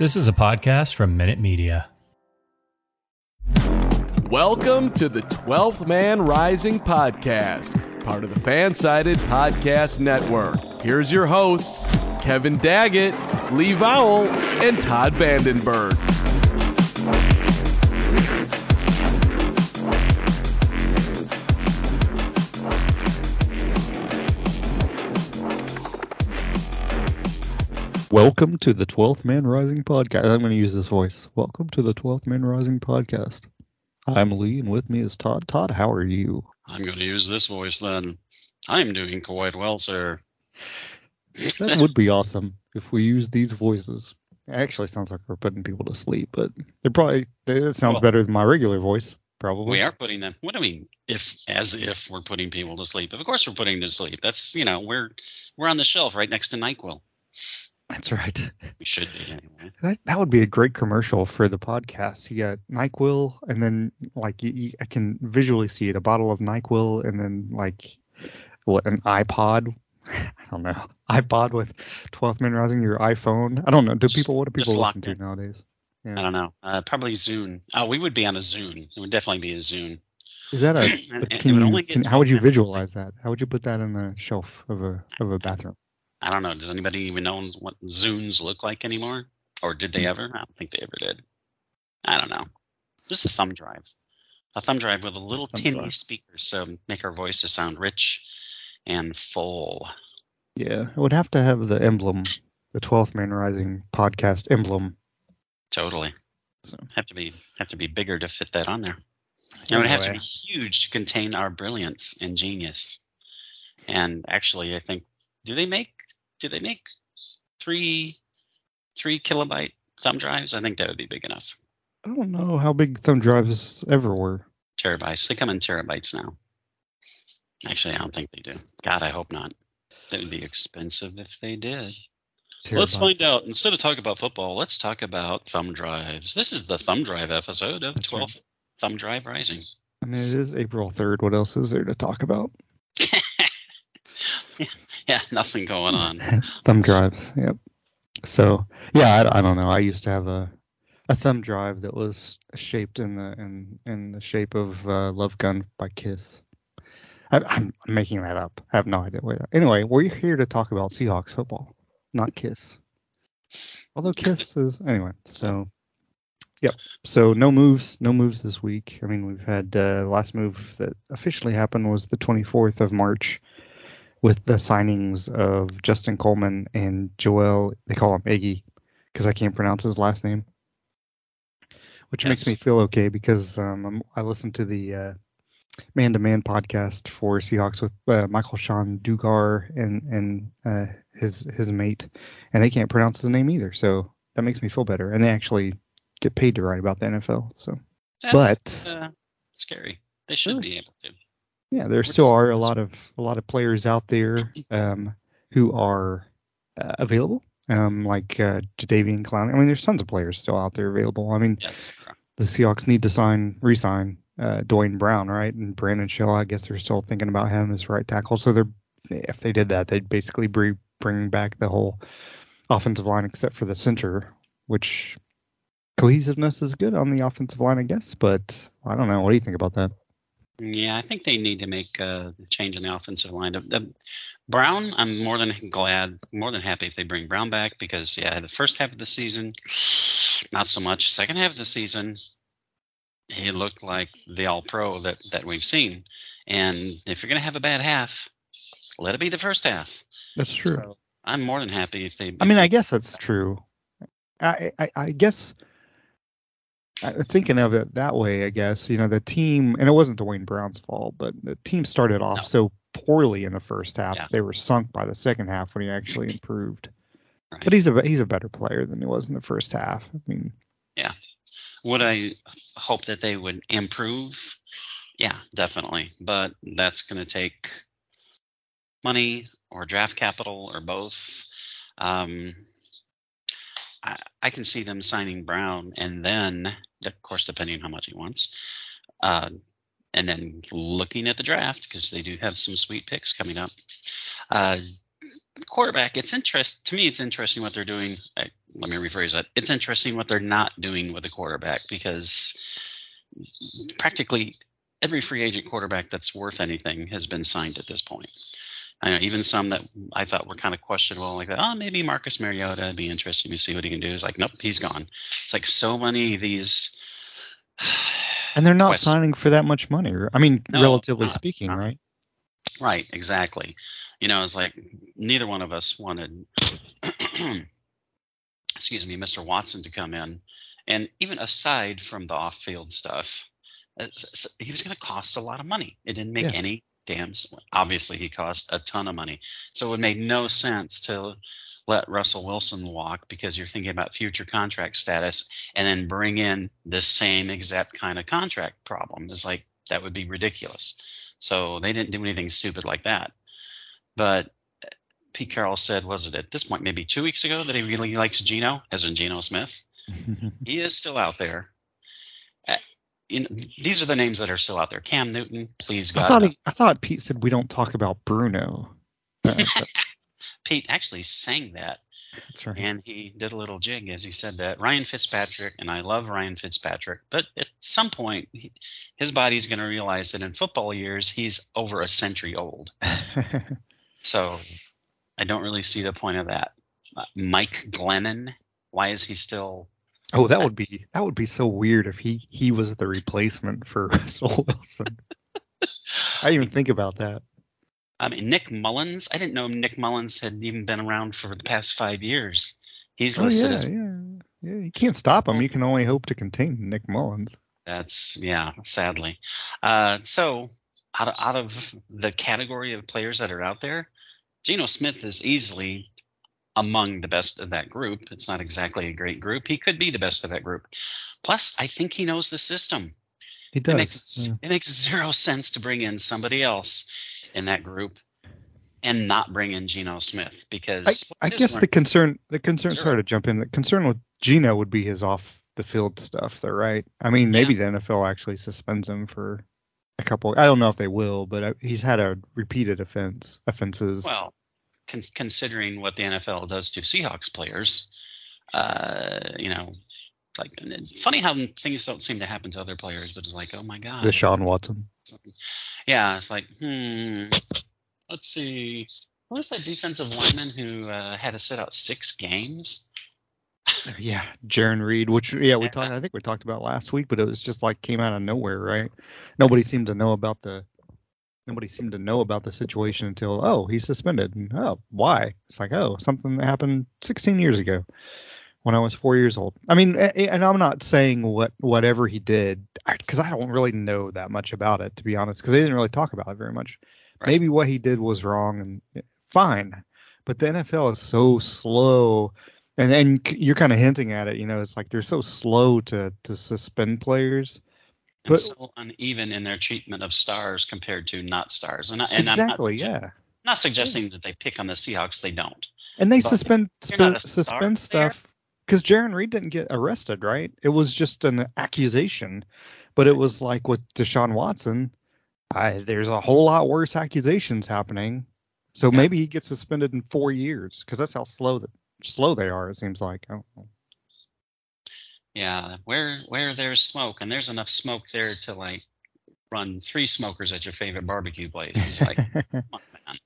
[0.00, 1.90] This is a podcast from Minute Media.
[4.30, 10.80] Welcome to the 12th Man Rising podcast, part of the Fansided Podcast Network.
[10.80, 11.84] Here's your hosts,
[12.22, 13.12] Kevin Daggett,
[13.52, 14.26] Lee Vowell,
[14.62, 16.29] and Todd Vandenberg.
[28.10, 30.24] Welcome to the 12th Man Rising podcast.
[30.24, 31.28] I'm going to use this voice.
[31.36, 33.46] Welcome to the 12th Man Rising podcast.
[34.06, 35.46] I'm Lee, and with me is Todd.
[35.46, 36.44] Todd, how are you?
[36.66, 38.18] I'm going to use this voice then.
[38.68, 40.18] I'm doing quite well, sir.
[41.60, 44.14] That would be awesome if we use these voices.
[44.48, 46.50] It actually sounds like we're putting people to sleep, but
[46.82, 49.70] they're probably it sounds Well- better than my regular voice, probably.
[49.70, 50.34] We are putting them.
[50.40, 50.88] What do I mean?
[51.06, 53.12] If as if we're putting people to sleep.
[53.12, 54.20] Of course we're putting them to sleep.
[54.20, 55.10] That's you know we're
[55.56, 57.00] we're on the shelf right next to Nyquil.
[57.90, 58.50] That's right.
[58.78, 59.72] We should be anyway.
[59.82, 62.30] That, that would be a great commercial for the podcast.
[62.30, 66.38] You got Nyquil, and then like you, you, I can visually see it—a bottle of
[66.40, 67.96] Nyquil, and then like
[68.64, 69.74] what an iPod.
[70.06, 71.76] I don't know iPod with
[72.12, 73.62] 12th Man Rising, your iPhone.
[73.66, 73.94] I don't know.
[73.94, 75.18] Do Just- people what do people listen to in.
[75.18, 75.62] nowadays?
[76.06, 76.54] I don't know.
[76.62, 77.60] Uh, probably Zune.
[77.74, 78.88] Oh, we would be on a Zune.
[78.96, 79.98] It would definitely be a Zune.
[80.52, 80.80] Is that a?
[81.12, 83.12] And- but and can you, can, how would you visualize that?
[83.22, 85.76] How would you put that on the shelf of a of a bathroom?
[86.22, 86.54] I don't know.
[86.54, 89.26] Does anybody even know what Zunes look like anymore?
[89.62, 90.00] Or did Hmm.
[90.00, 90.30] they ever?
[90.32, 91.22] I don't think they ever did.
[92.06, 92.46] I don't know.
[93.08, 93.82] Just a thumb drive.
[94.56, 95.92] A thumb drive with a little Thumb tinny drive.
[95.92, 98.24] speaker so make our voices sound rich
[98.86, 99.88] and full.
[100.56, 102.24] Yeah, it would have to have the emblem,
[102.72, 104.96] the 12th Man Rising podcast emblem.
[105.70, 106.14] Totally.
[106.64, 106.76] So.
[106.96, 108.96] Have to be have to be bigger to fit that on there.
[109.70, 113.00] It would have to be huge to contain our brilliance and genius.
[113.88, 115.04] And actually, I think
[115.44, 115.92] do they make
[116.40, 116.82] do they make
[117.60, 118.18] three
[118.96, 120.54] three kilobyte thumb drives?
[120.54, 121.56] I think that would be big enough.
[122.04, 124.46] I don't know how big thumb drives ever were.
[124.82, 125.28] Terabytes.
[125.28, 126.36] They come in terabytes now.
[127.68, 128.58] Actually, I don't think they do.
[128.82, 129.52] God, I hope not.
[130.10, 131.94] That would be expensive if they did.
[132.70, 133.44] Let's find out.
[133.44, 136.34] Instead of talking about football, let's talk about thumb drives.
[136.34, 138.38] This is the thumb drive episode of That's 12th
[138.80, 139.60] Thumb Drive Rising.
[140.02, 141.22] I mean, it is April 3rd.
[141.22, 142.50] What else is there to talk about?
[145.08, 146.18] yeah, nothing going on.
[146.64, 147.32] thumb drives.
[147.36, 147.56] Yep.
[148.24, 149.68] So yeah, I, I don't know.
[149.68, 150.50] I used to have a
[151.08, 155.36] a thumb drive that was shaped in the in in the shape of uh, Love
[155.38, 156.40] Gun by Kiss.
[157.32, 158.60] I, I'm, I'm making that up.
[158.72, 159.46] I have no idea where.
[159.52, 161.74] Anyway, we're here to talk about Seahawks football,
[162.12, 162.78] not Kiss.
[163.96, 165.10] Although Kiss is anyway.
[165.26, 165.68] So
[166.60, 166.74] yep.
[167.04, 169.00] So no moves, no moves this week.
[169.02, 172.92] I mean, we've had uh, the last move that officially happened was the 24th of
[172.92, 173.40] March
[174.22, 177.72] with the signings of Justin Coleman and Joel.
[177.86, 178.62] They call him Iggy
[179.12, 180.44] because I can't pronounce his last name,
[182.10, 185.12] which makes me feel okay because um, I'm, I listened to the uh,
[185.94, 191.40] Man to Man podcast for Seahawks with uh, Michael Shawn Dugar and and uh, his
[191.56, 192.08] his mate,
[192.52, 193.72] and they can't pronounce his name either.
[193.72, 195.74] So that makes me feel better, and they actually
[196.20, 197.52] get paid to write about the NFL.
[197.56, 197.78] So
[198.22, 199.08] That's, But- uh,
[199.54, 199.98] scary.
[200.28, 200.72] They should Yes.
[200.72, 201.10] be able to.
[201.70, 204.38] Yeah, there We're still just- are a lot of a lot of players out there
[204.70, 205.14] um,
[205.52, 206.26] who are
[206.80, 209.54] uh, available, um, like uh, Jadeveon Clowney.
[209.54, 211.30] I mean, there's tons of players still out there available.
[211.32, 211.92] I mean, Yes.
[212.36, 215.52] the Seahawks need to sign, re-sign uh, Duane Brown, right?
[215.54, 216.30] And Brandon Shell.
[216.30, 218.36] I guess they're still thinking about him as right tackle.
[218.36, 218.68] So they're
[219.10, 222.00] if they did that, they'd basically bring bring back the whole
[222.68, 224.34] offensive line except for the center,
[224.66, 225.16] which
[225.96, 228.14] cohesiveness is good on the offensive line, I guess.
[228.14, 229.20] But I don't know.
[229.20, 229.90] What do you think about that?
[230.60, 233.52] Yeah, I think they need to make a change in the offensive line.
[233.52, 233.92] The,
[234.48, 238.40] Brown, I'm more than glad, more than happy if they bring Brown back because yeah,
[238.40, 239.54] the first half of the season,
[240.52, 241.12] not so much.
[241.12, 242.18] Second half of the season,
[243.28, 246.04] he looked like the All Pro that that we've seen.
[246.46, 248.28] And if you're gonna have a bad half,
[248.98, 250.04] let it be the first half.
[250.36, 250.72] That's true.
[250.72, 252.36] So I'm more than happy if they.
[252.40, 253.62] I mean, I guess that's true.
[254.40, 255.54] I, I, I guess
[257.28, 260.44] thinking of it that way, I guess you know the team, and it wasn't Duane
[260.44, 262.42] Brown's fault, but the team started off no.
[262.42, 264.16] so poorly in the first half.
[264.16, 264.26] Yeah.
[264.30, 266.88] They were sunk by the second half when he actually improved.
[267.52, 267.62] Right.
[267.64, 270.08] But he's a he's a better player than he was in the first half.
[270.14, 270.52] I mean,
[270.96, 271.12] yeah.
[271.84, 272.32] Would I
[272.76, 274.56] hope that they would improve?
[275.18, 276.12] Yeah, definitely.
[276.20, 277.70] But that's going to take
[279.02, 281.46] money or draft capital or both.
[281.98, 282.54] Um,
[284.02, 286.74] I, I, can see them signing Brown and then,
[287.04, 288.54] of course, depending on how much he wants,
[289.22, 289.50] uh,
[290.14, 293.70] and then looking at the draft because they do have some sweet picks coming up.
[294.50, 294.78] Uh,
[295.68, 297.06] quarterback, it's interest to me.
[297.06, 298.16] It's interesting what they're doing.
[298.36, 299.46] I, let me rephrase that.
[299.54, 302.56] It's interesting what they're not doing with the quarterback because
[303.98, 304.56] practically
[305.02, 308.30] every free agent quarterback that's worth anything has been signed at this point.
[309.02, 309.82] I know even some that
[310.12, 313.58] I thought were kind of questionable, like oh maybe Marcus Mariota would be interesting to
[313.58, 314.12] see what he can do.
[314.12, 315.08] It's like nope, he's gone.
[315.44, 316.96] It's like so many of these.
[318.56, 320.12] And they're not signing for that much money.
[320.34, 321.78] I mean, no, relatively not, speaking, not.
[321.78, 321.98] right?
[322.80, 323.76] Right, exactly.
[324.20, 324.74] You know, it's like
[325.14, 326.46] neither one of us wanted,
[328.74, 329.46] excuse me, Mr.
[329.46, 330.40] Watson to come in,
[330.88, 333.48] and even aside from the off-field stuff,
[333.98, 334.06] uh,
[334.58, 335.96] he was going to cost a lot of money.
[336.04, 336.58] It didn't make yeah.
[336.58, 336.82] any
[337.72, 339.40] Obviously, he cost a ton of money,
[339.72, 341.34] so it would make no sense to
[341.86, 346.70] let Russell Wilson walk because you're thinking about future contract status and then bring in
[346.86, 349.28] the same exact kind of contract problem.
[349.30, 350.96] It's like that would be ridiculous.
[351.40, 353.32] So they didn't do anything stupid like that.
[354.16, 354.50] But
[355.32, 358.14] Pete Carroll said, was it at this point, maybe two weeks ago, that he really
[358.14, 359.84] likes Geno, as in Geno Smith?
[360.64, 361.70] he is still out there.
[363.30, 363.46] In,
[363.78, 365.00] these are the names that are still out there.
[365.00, 366.24] Cam Newton, please God.
[366.24, 368.90] I thought, he, I thought Pete said we don't talk about Bruno.
[370.64, 372.00] Pete actually sang that.
[372.34, 372.78] That's right.
[372.78, 374.80] And he did a little jig as he said that.
[374.80, 378.72] Ryan Fitzpatrick, and I love Ryan Fitzpatrick, but at some point, he,
[379.16, 382.90] his body's going to realize that in football years, he's over a century old.
[384.22, 384.58] so
[385.38, 386.72] I don't really see the point of that.
[387.16, 388.54] Uh, Mike Glennon,
[388.90, 389.88] why is he still?
[390.32, 393.86] Oh, that would be that would be so weird if he he was the replacement
[393.86, 395.18] for Russell Wilson.
[396.42, 397.42] I didn't even think about that.
[398.18, 399.28] I mean, Nick Mullens.
[399.32, 402.74] I didn't know Nick Mullens had even been around for the past five years.
[403.16, 403.84] He's oh, listed yeah, as.
[403.84, 404.12] Yeah,
[404.62, 404.84] yeah.
[404.84, 405.60] You can't stop him.
[405.60, 407.56] You can only hope to contain Nick Mullens.
[407.86, 409.38] That's yeah, sadly.
[409.82, 410.68] Uh, so
[411.18, 414.08] out of, out of the category of players that are out there,
[414.64, 416.09] Geno Smith is easily
[416.80, 418.32] among the best of that group.
[418.32, 419.68] It's not exactly a great group.
[419.68, 420.86] He could be the best of that group.
[421.42, 423.12] Plus, I think he knows the system.
[423.72, 423.94] He does.
[423.94, 424.54] It makes, yeah.
[424.62, 427.06] it makes zero sense to bring in somebody else
[427.54, 428.18] in that group
[429.02, 433.16] and not bring in Geno Smith because I, I guess the concern the concern sorry
[433.16, 436.68] to jump in the concern with Geno would be his off the field stuff though
[436.68, 437.92] right I mean maybe yeah.
[437.92, 439.64] the NFL actually suspends him for
[440.18, 443.62] a couple I don't know if they will but uh, he's had a repeated offense
[443.66, 444.52] offenses well
[445.10, 448.16] con- considering what the NFL does to Seahawks players
[448.72, 449.92] uh you know
[450.58, 450.70] like
[451.20, 453.98] funny how things don't seem to happen to other players but it's like oh my
[453.98, 455.08] god Deshaun Watson
[456.06, 457.44] yeah, it's like, hmm,
[458.28, 459.08] let's see.
[459.48, 463.06] What was that defensive lineman who uh, had to sit out six games?
[464.18, 466.12] yeah, Jarran Reed, which yeah we talked.
[466.12, 468.42] I think we talked about last week, but it was just like came out of
[468.42, 469.10] nowhere, right?
[469.58, 470.84] Nobody seemed to know about the
[471.70, 475.54] nobody seemed to know about the situation until oh he's suspended and oh why?
[475.68, 478.04] It's like oh something that happened 16 years ago
[478.82, 479.74] when I was four years old.
[479.88, 484.30] I mean, and I'm not saying what whatever he did because I don't really know
[484.32, 486.72] that much about it to be honest, because they didn't really talk about it very
[486.72, 486.98] much.
[487.40, 487.48] Right.
[487.48, 490.02] Maybe what he did was wrong and eh, fine,
[490.44, 492.52] but the NFL is so slow,
[492.98, 494.56] and and you're kind of hinting at it.
[494.56, 497.80] You know, it's like they're so slow to to suspend players.
[498.44, 502.48] And but, so uneven in their treatment of stars compared to not stars, and, and
[502.48, 503.30] exactly, I'm not, yeah.
[503.64, 504.28] Not suggesting yeah.
[504.30, 505.86] that they pick on the Seahawks, they don't.
[506.18, 508.46] And they but suspend sp- suspend stuff
[508.86, 510.72] because Jarran Reed didn't get arrested, right?
[510.82, 512.64] It was just an accusation,
[513.14, 515.12] but it was like with Deshaun Watson,
[515.72, 518.46] I, there's a whole lot worse accusations happening.
[518.92, 519.18] So yeah.
[519.18, 521.90] maybe he gets suspended in four years because that's how slow that
[522.24, 522.90] slow they are.
[522.90, 523.46] It seems like.
[525.60, 529.02] Yeah, where where there's smoke, and there's enough smoke there to like
[529.70, 531.96] run three smokers at your favorite barbecue place.
[531.96, 532.38] It's like,
[532.72, 533.38] on, man.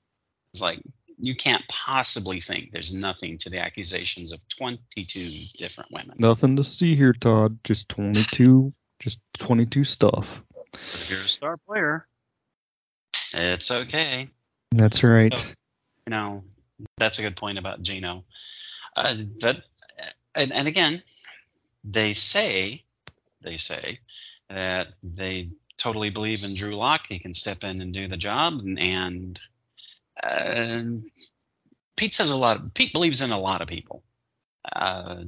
[0.53, 0.79] It's like
[1.19, 6.15] you can't possibly think there's nothing to the accusations of 22 different women.
[6.17, 7.59] Nothing to see here, Todd.
[7.65, 10.41] Just 22, just 22 stuff.
[10.53, 12.07] But if you're a star player,
[13.33, 14.29] it's okay.
[14.71, 15.33] That's right.
[15.33, 15.49] So,
[16.07, 16.43] you know,
[16.97, 18.23] that's a good point about Geno.
[18.95, 19.65] Uh, but
[20.33, 21.01] and, and again,
[21.85, 22.83] they say
[23.41, 23.99] they say
[24.49, 27.05] that they totally believe in Drew Lock.
[27.07, 29.39] He can step in and do the job, and, and
[30.21, 30.81] uh,
[31.95, 32.57] Pete says a lot.
[32.57, 34.03] Of, Pete believes in a lot of people.
[34.73, 35.23] Uh,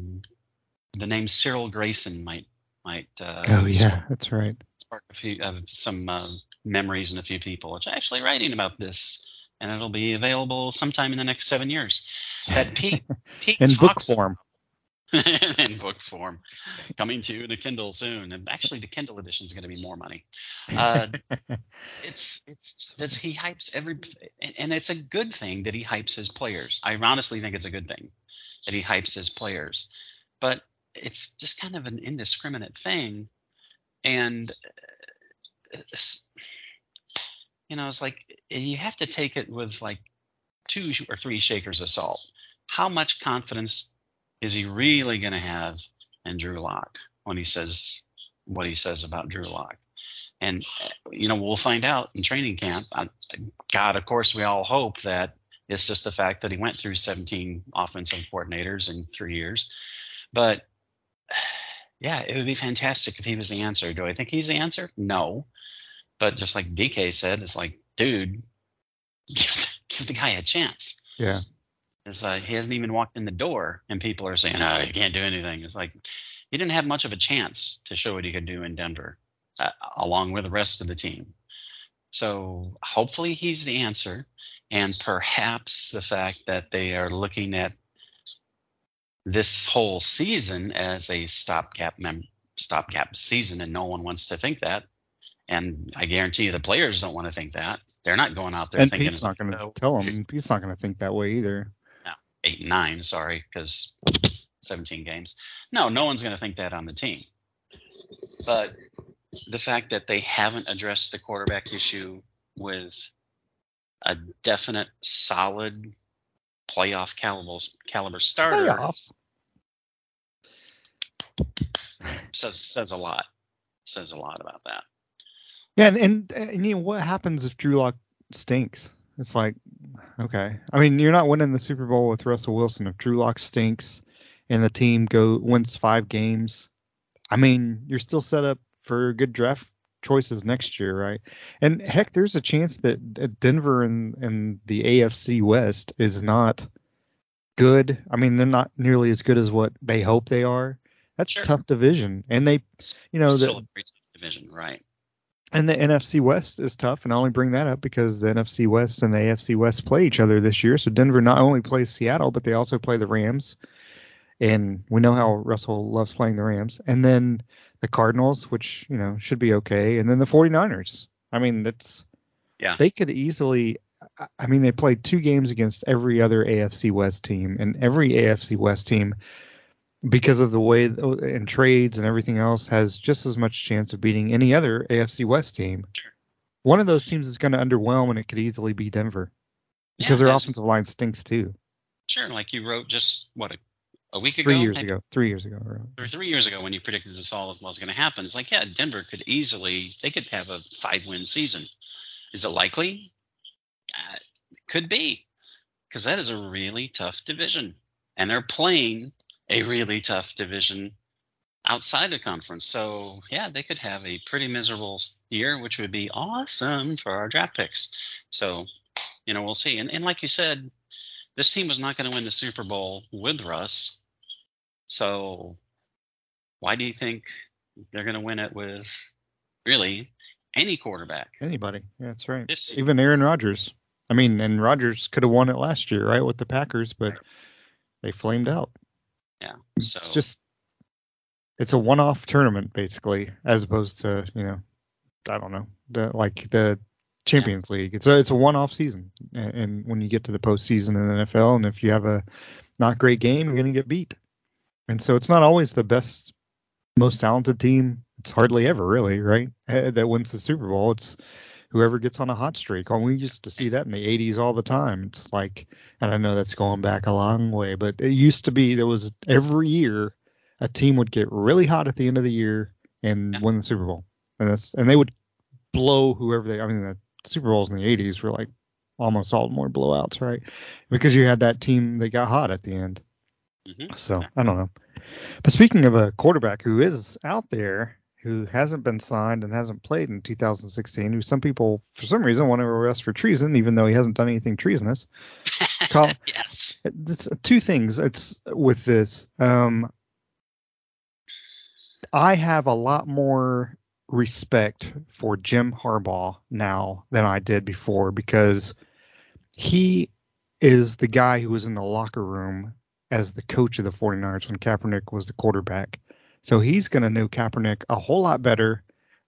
[0.98, 2.46] the name Cyril Grayson might
[2.84, 3.10] might.
[3.22, 4.56] Uh, oh yeah, that's right.
[4.80, 6.28] Spark a few uh, some uh,
[6.66, 7.74] memories in a few people.
[7.74, 12.08] Which actually writing about this, and it'll be available sometime in the next seven years.
[12.48, 13.04] That Pete
[13.42, 14.38] Pete in book form.
[15.58, 16.40] in book form,
[16.98, 18.32] coming to you in a Kindle soon.
[18.34, 20.26] And actually, the Kindle edition is going to be more money.
[20.76, 21.08] Uh,
[22.04, 24.00] it's it's that's he hypes every,
[24.42, 26.82] and, and it's a good thing that he hypes his players.
[26.84, 28.10] I honestly think it's a good thing
[28.66, 29.90] that he hypes his players,
[30.42, 30.62] but
[30.94, 33.30] it's just kind of an indiscriminate thing,
[34.04, 34.52] and
[35.74, 35.80] uh,
[37.70, 40.00] you know, it's like you have to take it with like
[40.68, 42.20] two or three shakers of salt.
[42.70, 43.90] How much confidence
[44.42, 45.80] is he really going to have
[46.26, 48.04] in Drew Lock when he says
[48.46, 49.78] what he says about Drew Lock?
[50.40, 50.66] And
[51.12, 52.86] you know, we'll find out in training camp.
[53.72, 55.36] God, of course, we all hope that
[55.68, 59.70] it's just the fact that he went through 17 offensive coordinators in three years.
[60.32, 60.66] But
[62.00, 63.94] yeah, it would be fantastic if he was the answer.
[63.94, 64.90] Do I think he's the answer?
[64.96, 65.46] No.
[66.20, 68.44] But just like DK said, it's like, dude,
[69.28, 71.02] give, give the guy a chance.
[71.18, 71.42] Yeah.
[72.08, 74.94] It's like he hasn't even walked in the door, and people are saying, "Oh, he
[74.94, 75.92] can't do anything." It's like
[76.50, 79.18] he didn't have much of a chance to show what he could do in Denver,
[79.60, 81.34] uh, along with the rest of the team.
[82.12, 84.26] So hopefully he's the answer,
[84.72, 87.74] and perhaps the fact that they are looking at
[89.26, 94.60] this whole season as a stopgap mem- stopgap season, and no one wants to think
[94.60, 94.86] that.
[95.50, 97.82] And I guarantee you, the players don't want to think that.
[98.06, 100.24] They're not going out there And thinking Pete's not going to tell them.
[100.24, 101.74] Pete's not going to think that way either.
[102.48, 103.96] Eight and nine, sorry, because
[104.62, 105.36] 17 games.
[105.72, 107.24] No, no one's going to think that on the team.
[108.46, 108.74] But
[109.48, 112.22] the fact that they haven't addressed the quarterback issue
[112.58, 112.96] with
[114.06, 115.94] a definite, solid
[116.70, 119.12] playoff caliber, caliber starter Playoffs.
[122.34, 123.26] says says a lot.
[123.86, 124.84] Says a lot about that.
[125.76, 127.96] Yeah, and, and and you know what happens if Drew Lock
[128.32, 128.94] stinks?
[129.18, 129.56] It's like,
[130.20, 130.60] okay.
[130.72, 134.02] I mean, you're not winning the Super Bowl with Russell Wilson if Drew Lock stinks
[134.50, 136.70] and the team go wins five games.
[137.30, 139.68] I mean, you're still set up for good draft
[140.02, 141.20] choices next year, right?
[141.62, 146.68] And heck, there's a chance that Denver and and the AFC West is not
[147.58, 148.02] good.
[148.10, 150.78] I mean, they're not nearly as good as what they hope they are.
[151.18, 151.42] That's Sure.
[151.42, 152.64] a tough division, and they,
[153.12, 154.86] you know, the, a great division, right?
[155.54, 158.68] And the NFC West is tough, and I only bring that up because the NFC
[158.68, 160.78] West and the AFC West play each other this year.
[160.78, 163.56] So Denver not only plays Seattle, but they also play the Rams,
[164.40, 166.82] and we know how Russell loves playing the Rams.
[166.86, 167.42] And then
[167.80, 171.08] the Cardinals, which you know should be okay, and then the 49ers.
[171.32, 172.06] I mean, that's
[172.60, 172.76] Yeah.
[172.78, 173.78] they could easily.
[174.20, 178.14] I- I mean, they played two games against every other AFC West team, and every
[178.14, 179.16] AFC West team,
[180.08, 184.02] because of the way and trades and everything else, has just as much chance of
[184.02, 185.86] beating any other AFC West team.
[185.94, 186.12] Sure.
[186.64, 189.32] One of those teams is going to underwhelm, and it could easily be Denver
[189.98, 191.54] because Yeah, their offensive line stinks too.
[192.10, 193.58] Sure, like you wrote just what a,
[194.14, 194.88] a week ago, Three years maybe?
[194.90, 195.58] ago, three years ago.
[195.58, 197.94] or- or three years ago when you predicted this all as well was going to
[197.94, 198.24] happen.
[198.26, 201.66] It's like, yeah, Denver could easily, they could have a five win season.
[202.34, 203.12] Is it likely?
[203.96, 204.18] Uh,
[204.68, 205.26] could be,
[205.90, 207.76] because that is a really tough division.
[208.18, 209.12] And they're playing
[209.50, 210.92] a really tough division
[211.66, 212.66] outside the conference.
[212.66, 215.00] So, yeah, they could have a pretty miserable
[215.30, 217.92] year, which would be awesome for our draft picks.
[218.30, 218.66] So,
[219.26, 219.78] you know, we'll see.
[219.78, 220.70] And, and like you said,
[221.36, 224.00] this team was not going to win the Super Bowl with Russ.
[224.88, 225.58] So
[226.60, 227.26] why do you think
[227.92, 228.88] they're going to win it with
[229.66, 230.10] really
[230.56, 231.34] any quarterback?
[231.42, 231.82] Anybody?
[232.00, 232.48] Yeah, that's right.
[232.48, 233.74] This Even Aaron Rodgers.
[234.10, 237.14] I mean, and Rodgers could have won it last year, right, with the Packers, but
[238.02, 238.72] they flamed out.
[239.42, 239.54] Yeah.
[239.80, 240.40] So It's just
[241.60, 244.60] it's a one-off tournament basically, as opposed to you know,
[245.30, 246.80] I don't know, the, like the
[247.26, 247.94] Champions League.
[247.96, 251.08] It's a it's a one-off season, and, and when you get to the postseason in
[251.08, 252.24] the NFL, and if you have a
[252.80, 254.14] not great game, you're gonna get beat.
[254.88, 256.34] And so it's not always the best
[256.98, 258.04] most talented team.
[258.20, 259.50] It's hardly ever really, right?
[259.68, 260.92] eh, That wins the Super Bowl.
[260.92, 261.18] It's
[261.70, 262.90] whoever gets on a hot streak.
[262.90, 265.04] And we used to see that in the 80s all the time.
[265.04, 265.68] It's like,
[266.02, 268.88] and I know that's going back a long way, but it used to be there
[268.88, 270.16] was every year
[270.60, 273.40] a team would get really hot at the end of the year and Yeah.
[273.42, 274.06] win the Super Bowl.
[274.40, 275.12] And that's and they would
[275.74, 276.62] blow whoever they.
[276.62, 278.50] I mean, the Super Bowls in the 80s were like
[278.98, 280.42] almost all more blowouts, right?
[280.90, 283.02] Because you had that team that got hot at the end.
[283.68, 283.96] Mhm.
[283.98, 284.70] So I don't know.
[285.44, 289.84] But speaking of a quarterback who is out there, who hasn't been signed and hasn't
[289.84, 293.76] played in 2016, who some people for some reason want to arrest for treason, even
[293.76, 295.08] though he hasn't done anything treasonous.
[295.90, 296.82] Col- yes.
[296.86, 298.00] it's two things.
[298.00, 299.28] It's with this.
[299.40, 299.92] Um,
[302.12, 308.74] I have a lot more respect for Jim Harbaugh now than I did before because
[309.52, 310.10] he
[310.62, 312.74] is the guy who was in the locker room
[313.12, 316.00] as the coach of the 49ers when Kaepernick was the quarterback.
[316.48, 318.82] So he's going to know Kaepernick a whole lot better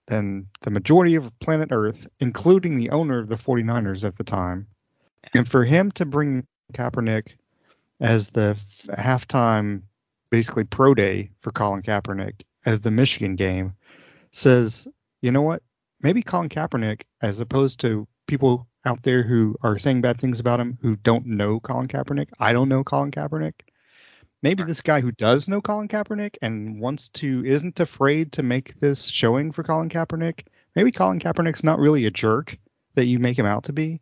[0.07, 4.67] than the majority of planet Earth, including the owner of the 49ers at the time.
[5.33, 7.31] And for him to bring Kaepernick
[7.99, 9.81] as the f- halftime,
[10.29, 13.73] basically pro day for Colin Kaepernick as the Michigan game
[14.31, 14.87] says,
[15.21, 15.61] you know what?
[16.01, 20.61] Maybe Colin Kaepernick, as opposed to people out there who are saying bad things about
[20.61, 22.29] him who don't know Colin Kaepernick.
[22.39, 23.55] I don't know Colin Kaepernick.
[24.41, 28.79] Maybe this guy who does know Colin Kaepernick and wants to isn't afraid to make
[28.79, 30.45] this showing for Colin Kaepernick.
[30.75, 32.57] Maybe Colin Kaepernick's not really a jerk
[32.95, 33.99] that you make him out to be.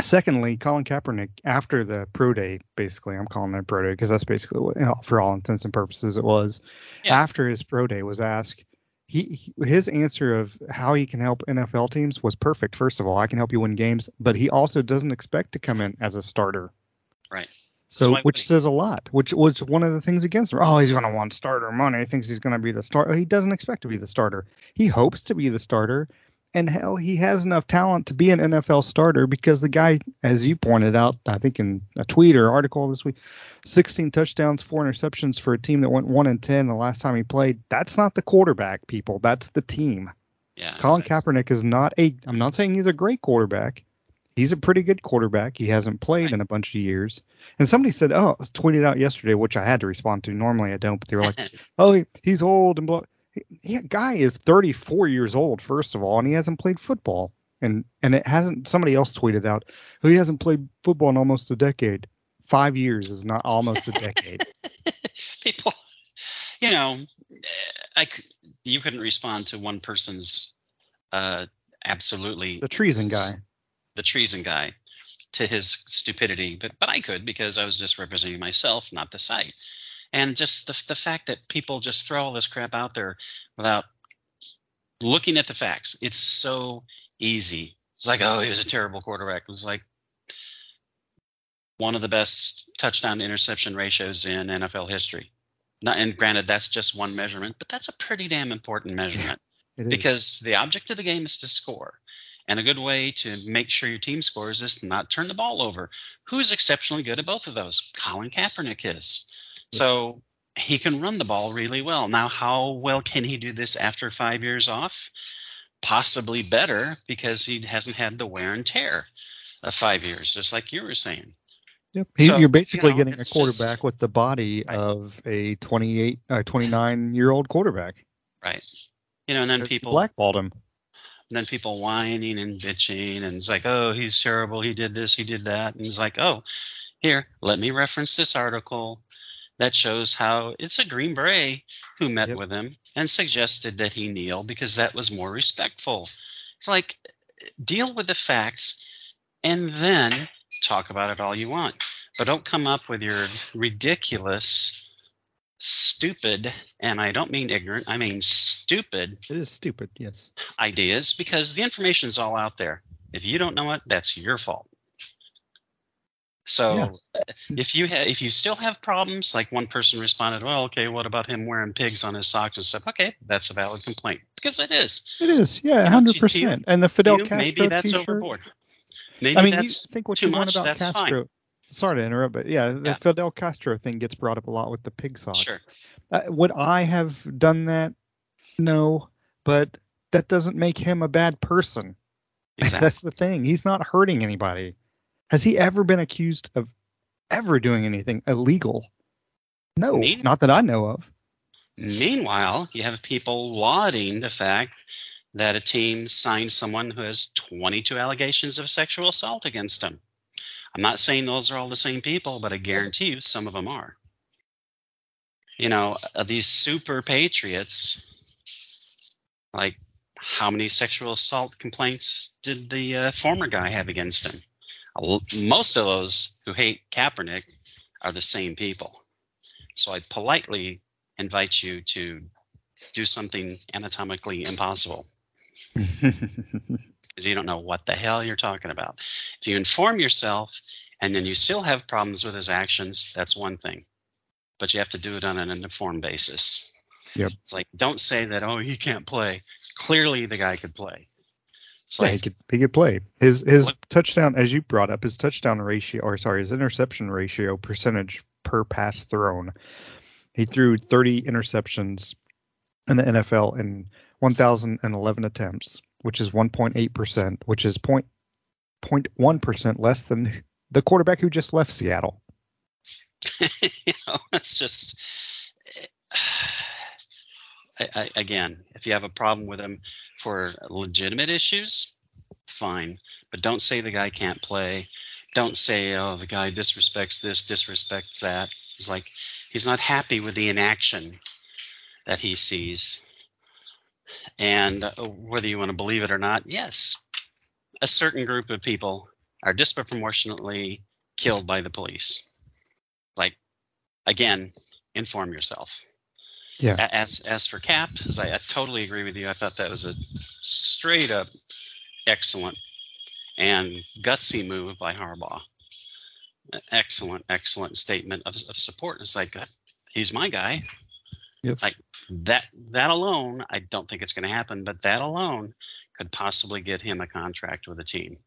[0.00, 4.24] Secondly, Colin Kaepernick after the pro day, basically, I'm calling it pro day because that's
[4.24, 6.60] basically what, you know, for all intents and purposes, it was.
[7.04, 7.20] Yeah.
[7.20, 8.64] After his pro day was asked,
[9.06, 9.22] he
[9.56, 12.74] he- his answer of how he can help NFL teams was perfect.
[12.74, 15.58] First of all, I can help you win games, but he also doesn't expect to
[15.58, 16.72] come in as a starter.
[17.30, 17.48] Right.
[17.92, 19.10] So, which says a lot.
[19.12, 20.60] Which was one of the things against him.
[20.62, 21.98] Oh, he's going to want starter money.
[21.98, 23.14] He thinks he's going to be the starter.
[23.14, 24.46] He doesn't expect to be the starter.
[24.72, 26.08] He hopes to be the starter,
[26.54, 30.46] and hell, he has enough talent to be an NFL starter because the guy, as
[30.46, 33.16] you pointed out, I think in a tweet or article this week,
[33.66, 37.14] 16 touchdowns, four interceptions for a team that went one and 10 the last time
[37.14, 37.60] he played.
[37.68, 39.18] That's not the quarterback, people.
[39.18, 40.10] That's the team.
[40.56, 40.78] Yeah.
[40.78, 41.34] Colin exactly.
[41.34, 42.16] Kaepernick is not a.
[42.26, 43.84] I'm not saying he's a great quarterback.
[44.36, 45.56] He's a pretty good quarterback.
[45.58, 46.34] He hasn't played Right.
[46.34, 47.22] in a bunch of years.
[47.58, 50.30] And somebody said, "Oh, it was tweeted out yesterday," which I had to respond to.
[50.32, 51.38] Normally I don't, but they were like,
[51.78, 53.02] "Oh, he- he's old and blah."
[53.62, 57.32] He, guy is 34 years old, first of all, and he hasn't played football.
[57.60, 58.68] And and it hasn't.
[58.68, 59.64] Somebody else tweeted out,
[60.02, 62.06] "Oh, he hasn't played football in almost a decade.
[62.46, 64.44] Five years is not almost a decade."
[65.42, 65.72] people
[66.60, 66.98] you know
[67.96, 68.22] i c-
[68.64, 70.54] you couldn't respond to one person's
[71.12, 71.46] uh
[71.84, 73.30] absolutely the treason guy.
[73.96, 74.74] The treason guy
[75.32, 79.18] to his stupidity but but i could because i was just representing myself not the
[79.18, 79.54] site.
[80.12, 83.16] And just the, the fact that people just throw all this crap out there
[83.56, 83.84] without
[85.02, 85.96] looking at the facts.
[86.02, 86.84] It's so
[87.18, 87.76] easy.
[87.96, 89.42] It's like oh he was a terrible quarterback.
[89.42, 89.82] It was like
[91.78, 95.30] one of the best touchdown to interception ratios in nfl history.
[95.80, 99.40] Not, and granted that's just one measurement but that's a pretty damn important measurement.
[99.88, 101.94] Because the object of the game is to score.
[102.48, 105.34] And a good way to make sure your team scores is to not turn the
[105.34, 105.90] ball over.
[106.24, 107.90] Who's exceptionally good at both of those?
[107.96, 109.26] Colin Kaepernick is.
[109.72, 110.22] So
[110.56, 112.08] he can run the ball really well.
[112.08, 115.10] Now, how well can he do this after five years off?
[115.80, 119.06] Possibly better because he hasn't had the wear and tear
[119.62, 121.34] of five years, just like you were saying.
[121.92, 122.08] Yep.
[122.16, 124.76] He, So, you're basically you know, getting a quarterback just- with the body Right.
[124.76, 128.04] of a 28, uh, 29 year old quarterback.
[128.42, 128.64] Right.
[129.28, 130.52] You know, and then he people blackballed him.
[131.32, 134.60] And then people whining and bitching and it's like oh he's terrible.
[134.60, 135.14] He did this.
[135.14, 135.74] He did that.
[135.74, 136.44] And it's like oh
[137.00, 139.00] here let me reference this article
[139.58, 141.62] that shows how it's a green beret
[141.98, 142.36] who met Yep.
[142.36, 146.06] with him and suggested that he kneel because that was more respectful.
[146.58, 146.98] It's like
[147.64, 148.86] deal with the facts
[149.42, 150.28] and then
[150.62, 151.82] talk about it all you want.
[152.18, 154.81] But don't come up with your ridiculous
[155.64, 159.90] stupid and i don't mean ignorant i mean stupid It is stupid.
[159.96, 160.30] Yes.
[160.58, 162.82] ideas because the information is all out there.
[163.12, 164.66] If you don't know it, that's your fault.
[166.44, 167.02] So Yes.
[167.14, 167.20] uh,
[167.50, 171.06] if you ha- if you still have problems, like one person responded, well, okay, what
[171.06, 172.88] about him wearing pigs on his socks and stuff?
[172.88, 175.18] Okay, that's a valid complaint because it is.
[175.20, 175.62] It is.
[175.62, 176.64] Yeah, hundred percent.
[176.66, 178.08] And the Fidel You, Castro maybe that's t-shirt.
[178.08, 178.40] overboard.
[179.20, 181.28] Maybe I mean, you think what too you want about that's fine.
[181.72, 182.94] Sorry to interrupt, but yeah, the Yeah.
[183.00, 185.38] Fidel Castro thing gets brought up a lot with the pig socks.
[185.40, 185.58] sure.
[186.10, 187.94] Uh, would I have done that?
[188.58, 189.08] No,
[189.44, 189.78] but
[190.12, 191.96] that doesn't make him a bad person.
[192.58, 192.84] Exactly.
[192.84, 193.44] That's the thing.
[193.46, 194.76] He's not hurting anybody.
[195.30, 196.68] Has he ever been accused of
[197.30, 198.84] ever doing anything illegal?
[199.78, 200.22] No, Neither.
[200.22, 201.02] not that I know of.
[201.78, 204.74] Meanwhile, you have people lauding the fact
[205.34, 209.98] that a team signed someone who has 22 allegations of sexual assault against them.
[210.74, 213.52] I'm not saying those are all the same people, but I guarantee you some of
[213.52, 213.96] them are.
[215.58, 218.16] You know, uh, these super patriots,
[219.52, 219.76] like
[220.18, 224.40] how many sexual assault complaints did the uh, former guy have against him?
[225.34, 227.44] Most of those who hate Kaepernick
[228.00, 229.04] are the same people.
[229.74, 230.80] So I politely
[231.18, 232.22] invite you to
[232.94, 235.06] do something anatomically impossible
[237.14, 238.96] because you don't know what the hell you're talking about.
[239.40, 240.60] If you inform yourself
[241.00, 243.84] and then you still have problems with his actions, that's one thing.
[244.58, 246.72] But you have to do it on an informed basis.
[247.16, 247.32] Yep.
[247.44, 249.42] It's like don't say that oh he can't play.
[249.76, 251.08] Clearly the guy could play.
[251.88, 253.00] It's yeah, like, he could he could play.
[253.20, 253.76] His his what?
[253.90, 258.64] touchdown as you brought up his touchdown ratio or sorry his interception ratio percentage per
[258.64, 259.52] pass thrown.
[260.32, 262.14] He threw 30 interceptions
[262.88, 270.82] in the NFL in 1,011 attempts, which is 1.8%, which is 0.1% less than the
[270.82, 272.20] quarterback who just left Seattle.
[273.40, 275.00] you know, it's just
[275.76, 275.86] eh,
[277.78, 279.80] I, I, again, if you have a problem with him
[280.18, 281.94] for legitimate issues,
[282.46, 282.98] fine,
[283.30, 284.88] but don't say the guy can't play.
[285.34, 288.50] Don't say, oh, the guy disrespects this, disrespects that.
[288.76, 289.04] He's like,
[289.50, 291.18] he's not happy with the inaction
[292.06, 293.00] that he sees.
[294.38, 296.96] And uh, whether you want to believe it or not, yes,
[297.80, 299.08] a certain group of people
[299.42, 300.82] are disproportionately
[301.16, 302.42] killed by the police.
[303.16, 303.36] Like,
[304.06, 304.50] again,
[304.94, 305.80] inform yourself.
[306.58, 306.76] Yeah.
[306.92, 309.28] As as for Cap, as I, I totally agree with you.
[309.28, 311.26] I thought that was a straight up
[312.06, 312.56] excellent
[313.36, 315.40] and gutsy move by Harbaugh.
[316.70, 319.00] Excellent, excellent statement of, of support.
[319.00, 319.34] It's like
[319.92, 320.62] he's my guy.
[321.42, 321.62] Yep.
[321.62, 321.76] Like
[322.10, 325.54] that that alone, I don't think it's going to happen, but that alone
[325.96, 328.18] could possibly get him a contract with a team.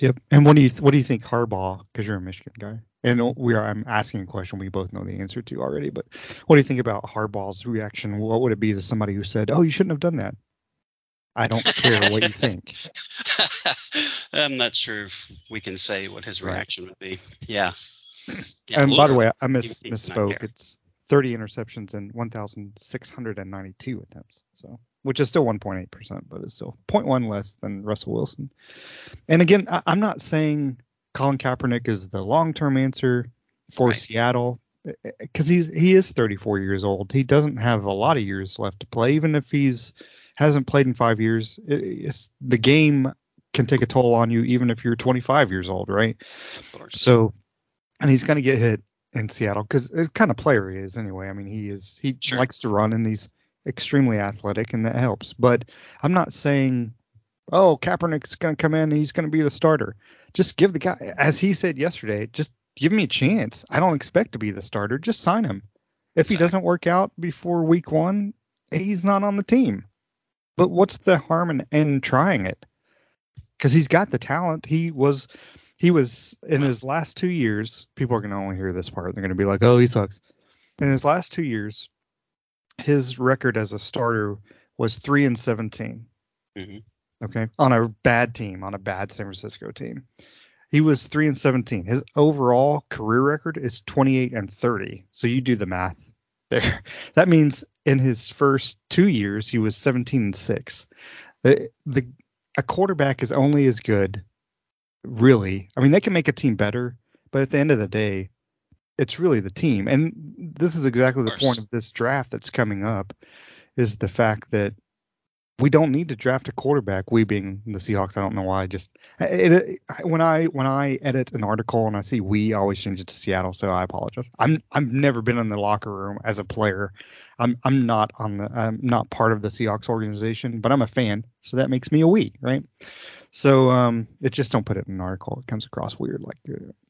[0.00, 0.20] Yep.
[0.30, 1.82] And what do you what do you think Harbaugh?
[1.92, 3.64] Because you're a Michigan guy, and we are.
[3.64, 5.90] I'm asking a question we both know the answer to already.
[5.90, 6.06] But
[6.46, 8.18] what do you think about Harbaugh's reaction?
[8.18, 10.34] What would it be to somebody who said, "Oh, you shouldn't have done that"?
[11.34, 12.74] I don't care what you think.
[14.32, 16.90] I'm not sure if we can say what his reaction right.
[16.90, 17.18] would be.
[17.46, 17.72] Yeah.
[18.68, 20.42] yeah and by the way, I miss, misspoke.
[20.42, 20.76] It's
[21.08, 24.42] 30 interceptions and 1,692 attempts.
[24.54, 28.50] So which is still 1.8%, but it's still 0.1 less than Russell Wilson.
[29.28, 30.80] And again, I, am not saying
[31.14, 33.30] Colin Kaepernick is the long-term answer
[33.70, 33.96] for right.
[33.96, 37.12] Seattle eh, eh, because he's he is 34 years old.
[37.12, 39.92] He doesn't have a lot of years left to play, even if he's
[40.34, 41.60] hasn't played in five years.
[41.68, 43.12] the game
[43.54, 46.16] can take a toll on you, even if you're 25 years old, right?
[46.90, 47.32] So,
[48.00, 48.82] and he's going to get hit
[49.16, 51.28] in Seattle because the kind of player he is anyway.
[51.28, 52.38] I mean, he is he sure.
[52.38, 53.28] likes to run and he's
[53.66, 55.32] extremely athletic, and that helps.
[55.32, 55.64] But
[56.02, 56.94] I'm not saying,
[57.52, 59.96] oh, Kaepernick's going to come in and he's going to be the starter.
[60.34, 63.64] Just give the guy, as he said yesterday, just give me a chance.
[63.70, 64.98] I don't expect to be the starter.
[64.98, 65.62] Just sign him.
[66.14, 68.34] If he doesn't work out before week one,
[68.70, 69.84] he's not on the team.
[70.56, 72.64] But what's the harm in, in trying it?
[73.56, 74.66] Because he's got the talent.
[74.66, 75.28] He was
[75.76, 77.86] he was in his last two years.
[77.94, 79.14] People are going to only hear this part.
[79.14, 80.20] They're going to be like, "Oh, he sucks."
[80.80, 81.88] In his last two years,
[82.78, 84.36] his record as a starter
[84.78, 86.06] was three and 17.
[86.58, 87.24] Mm-hmm.
[87.24, 90.06] Okay, on a bad team, on a bad San Francisco team,
[90.70, 91.84] he was three and 17.
[91.84, 95.06] His overall career record is 28 and 30.
[95.12, 95.96] So you do the math
[96.50, 96.82] there.
[97.14, 100.86] That means in his first two years he was 17 and six.
[101.42, 102.06] The the
[102.58, 104.24] a quarterback is only as good,
[105.06, 105.70] really.
[105.76, 106.96] I mean, they can make a team better,
[107.30, 108.30] but at the end of the day,
[108.98, 109.88] it's really the team.
[109.88, 113.12] And this is exactly the point of this draft that's coming up
[113.76, 114.74] is the fact that
[115.58, 117.10] we don't need to draft a quarterback.
[117.10, 118.64] We being the Seahawks, I don't know why.
[118.64, 122.52] I just it, it, when I when I edit an article and I see we,
[122.52, 123.54] I always change it to Seattle.
[123.54, 124.28] So I apologize.
[124.38, 126.92] I'm I've never been in the locker room as a player.
[127.38, 130.86] I'm I'm not on the I'm not part of the Seahawks organization, but I'm a
[130.86, 132.62] fan, so that makes me a we, right?
[133.36, 135.40] So um, it just don't put it in an article.
[135.40, 136.38] It comes across weird, like.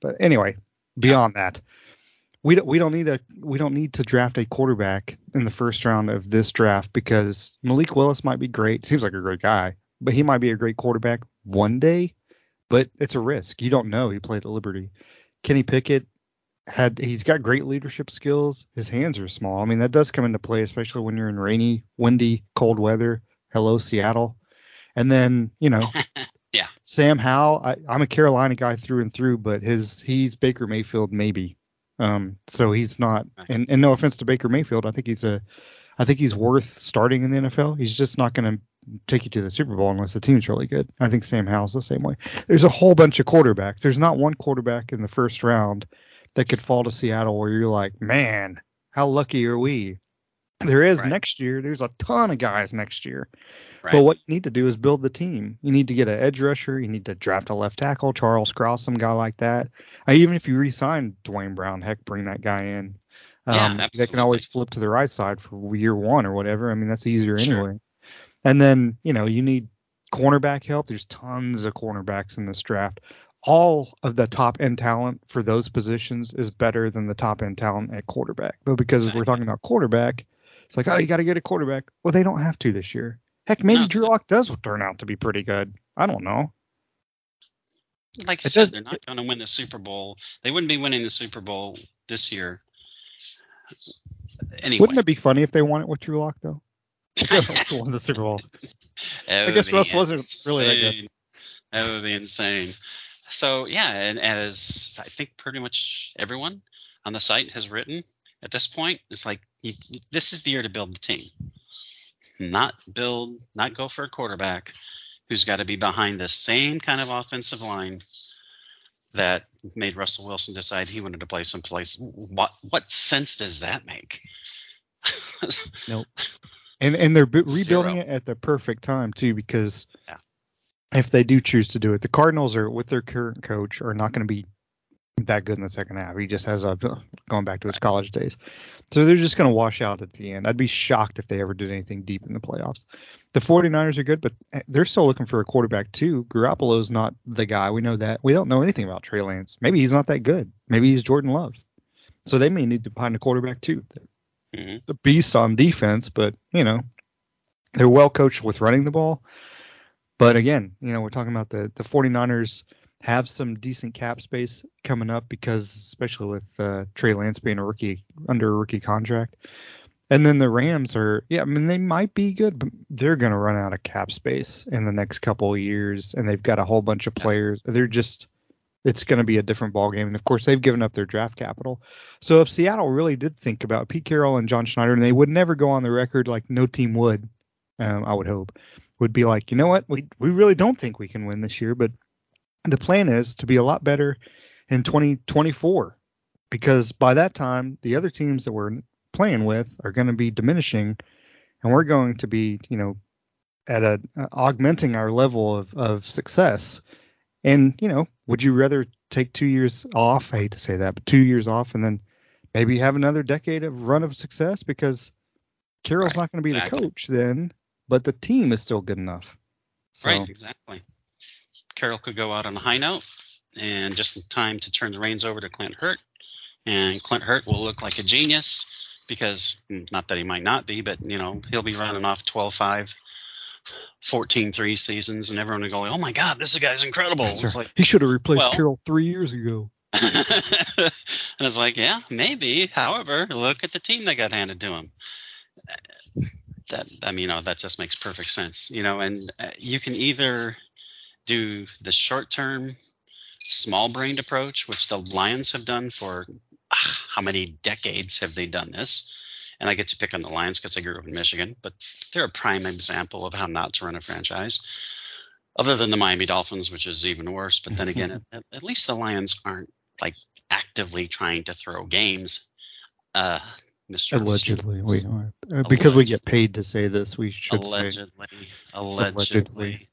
[0.00, 0.56] But anyway,
[0.96, 1.60] beyond that,
[2.44, 5.50] we don't we don't need a we don't need to draft a quarterback in the
[5.50, 8.86] first round of this draft because Malik Willis might be great.
[8.86, 12.14] Seems like a great guy, but he might be a great quarterback one day.
[12.70, 13.60] But it's a risk.
[13.60, 14.10] You don't know.
[14.10, 14.90] He played at Liberty.
[15.42, 16.06] Kenny Pickett
[16.68, 18.66] had he's got great leadership skills.
[18.76, 19.62] His hands are small.
[19.62, 23.22] I mean that does come into play, especially when you're in rainy, windy, cold weather.
[23.52, 24.36] Hello Seattle.
[24.94, 25.82] And then you know,
[26.52, 27.62] yeah, Sam Howell.
[27.64, 31.56] I, I'm a Carolina guy through and through, but his he's Baker Mayfield maybe
[31.98, 35.40] um, so he's not, and, and no offense to Baker Mayfield, I think he's a,
[35.98, 37.78] I think he's worth starting in the NFL.
[37.78, 38.62] He's just not going to
[39.06, 40.90] take you to the Super Bowl unless the team's really good.
[41.00, 42.16] I think Sam Howell's the same way.
[42.46, 43.80] There's a whole bunch of quarterbacks.
[43.80, 45.86] There's not one quarterback in the first round
[46.34, 49.98] that could fall to Seattle where you're like, man, how lucky are we?
[50.64, 51.08] There is Right.
[51.08, 51.60] next year.
[51.60, 53.28] There's a ton of guys next year.
[53.82, 53.92] Right.
[53.92, 55.58] But what you need to do is build the team.
[55.62, 56.80] You need to get an edge rusher.
[56.80, 59.68] You need to draft a left tackle, Charles Cross, some guy like that.
[60.08, 62.96] Uh, even if you re-sign Duane Brown, heck, bring that guy in.
[63.46, 66.70] Yeah, Um, they can always flip to the right side for year one or whatever.
[66.70, 67.54] I mean, that's easier Sure.
[67.58, 67.80] anyway.
[68.44, 69.68] And then you know you need
[70.12, 70.86] cornerback help.
[70.86, 73.00] There's tons of cornerbacks in this draft.
[73.42, 77.58] All of the top end talent for those positions is better than the top end
[77.58, 78.56] talent at quarterback.
[78.64, 80.24] But because we're talking about quarterback,
[80.66, 81.84] it's like, oh, you got to get a quarterback.
[82.04, 83.18] Well, they don't have to this year.
[83.46, 83.86] Heck, maybe No.
[83.88, 85.74] Drew Lock does turn out to be pretty good.
[85.96, 86.52] I don't know.
[88.26, 90.18] like you It said, does- they're not going to win the Super Bowl.
[90.42, 92.60] They wouldn't be winning the Super Bowl this year.
[94.62, 96.60] Anyway, Wouldn't it be funny if they won it with Drew Lock though?
[97.72, 98.40] won the Super Bowl.
[99.28, 101.08] I guess would be Russ wasn't really that good.
[101.72, 102.72] That would be insane.
[103.28, 106.62] So yeah, and as I think pretty much everyone
[107.04, 108.04] on the site has written
[108.42, 109.72] at this point, it's like you,
[110.12, 111.30] this is the year to build the team,
[112.38, 114.72] not build, not go for a quarterback
[115.28, 117.98] who's got to be behind the same kind of offensive line
[119.14, 119.44] that
[119.74, 121.96] made Russell Wilson decide he wanted to play someplace.
[122.00, 124.20] What what sense does that make?
[125.88, 126.06] Nope.
[126.80, 127.82] And and they're bu- Zero.
[127.82, 130.16] rebuilding it at the perfect time too because Yeah.
[130.92, 133.94] if they do choose to do it, the Cardinals are with their current coach are
[133.94, 134.44] not going to be
[135.24, 136.16] that good in the second half.
[136.16, 136.76] He just has a
[137.28, 138.36] going back to his college days.
[138.92, 140.46] So they're just going to wash out at the end.
[140.46, 142.84] I'd be shocked if they ever did anything deep in the playoffs.
[143.32, 146.24] The 49ers are good, but eh, they're still looking for a quarterback too.
[146.28, 147.70] Garoppolo's not the guy.
[147.70, 148.20] We know that.
[148.22, 149.56] We don't know anything about Trey Lance.
[149.60, 150.52] Maybe he's not that good.
[150.68, 151.54] Maybe he's Jordan Love.
[152.26, 153.84] So they may need to find a quarterback too
[154.54, 154.84] Mhm.
[154.86, 156.80] the beast on defense, but you know,
[157.74, 159.22] they're well coached with running the ball.
[160.18, 162.62] But again, you know, we're talking about the the 49ers
[163.06, 167.64] have some decent cap space coming up because especially with uh, Trey Lance being a
[167.64, 169.36] rookie under a rookie contract.
[170.10, 173.30] And then the Rams are yeah, I mean they might be good, but they're going
[173.30, 176.58] to run out of cap space in the next couple of years and they've got
[176.58, 177.60] a whole bunch of players.
[177.64, 178.26] They're just
[178.84, 180.08] it's going to be a different ball game.
[180.08, 181.80] And of course, they've given up their draft capital.
[182.20, 185.28] So if Seattle really did think about Pete Carroll and John Schneider, and they would
[185.28, 187.28] never go on the record like no team would,
[187.78, 188.58] um, I would hope,
[188.98, 191.60] would be like, you know what, we we really don't think we can win this
[191.60, 191.92] year, but
[192.72, 194.16] the plan is to be a lot better
[194.68, 195.96] in 2024
[196.50, 198.78] because by that time the other teams that we're
[199.12, 200.96] playing with are going to be diminishing,
[201.62, 202.96] and we're going to be, you know,
[203.68, 206.80] at a uh, augmenting our level of of success.
[207.42, 210.32] And you know, would you rather take two years off?
[210.32, 212.00] I hate to say that, but two years off and then
[212.54, 215.12] maybe have another decade of run of success because
[215.82, 216.78] Carroll's Right, not going to be exactly.
[216.78, 217.52] the coach then,
[217.88, 219.36] but the team is still good enough.
[219.92, 220.82] So, Right, exactly.
[221.76, 223.06] Carroll could go out on a high note
[223.56, 225.98] and just in time to turn the reins over to Clint Hurtt.
[226.66, 228.66] And Clint Hurtt will look like a genius
[229.08, 232.24] because, mm, not that he might not be, but, you know, he'll be running off
[232.24, 232.96] 12 5,
[234.02, 237.26] 14 3 seasons, and everyone will go, oh my God, this guy's incredible.
[237.26, 239.70] It's like, he should have replaced well- Carroll three years ago.
[239.92, 240.92] and
[241.40, 242.66] it's like, yeah, maybe.
[242.66, 244.90] However, look at the team they got handed to him.
[246.68, 249.00] That I mean, you know, that just makes perfect sense, you know.
[249.00, 250.56] And uh, you can either
[251.26, 252.76] do the short-term,
[253.40, 256.26] small-brained approach, which the Lions have done for
[256.70, 259.12] ah, how many decades have they done this?
[259.60, 261.72] And I get to pick on the Lions because I grew up in Michigan, but
[262.12, 264.60] they're a prime example of how not to run a franchise.
[265.58, 267.60] Other than the Miami Dolphins, which is even worse.
[267.60, 270.14] But then again, at, at least the Lions aren't like
[270.50, 272.48] actively trying to throw games.
[273.14, 273.40] Uh,
[273.90, 274.20] Mr.
[274.20, 277.16] Allegedly, we are uh, because we get paid to say this.
[277.16, 278.26] We should say allegedly,
[278.74, 279.88] allegedly,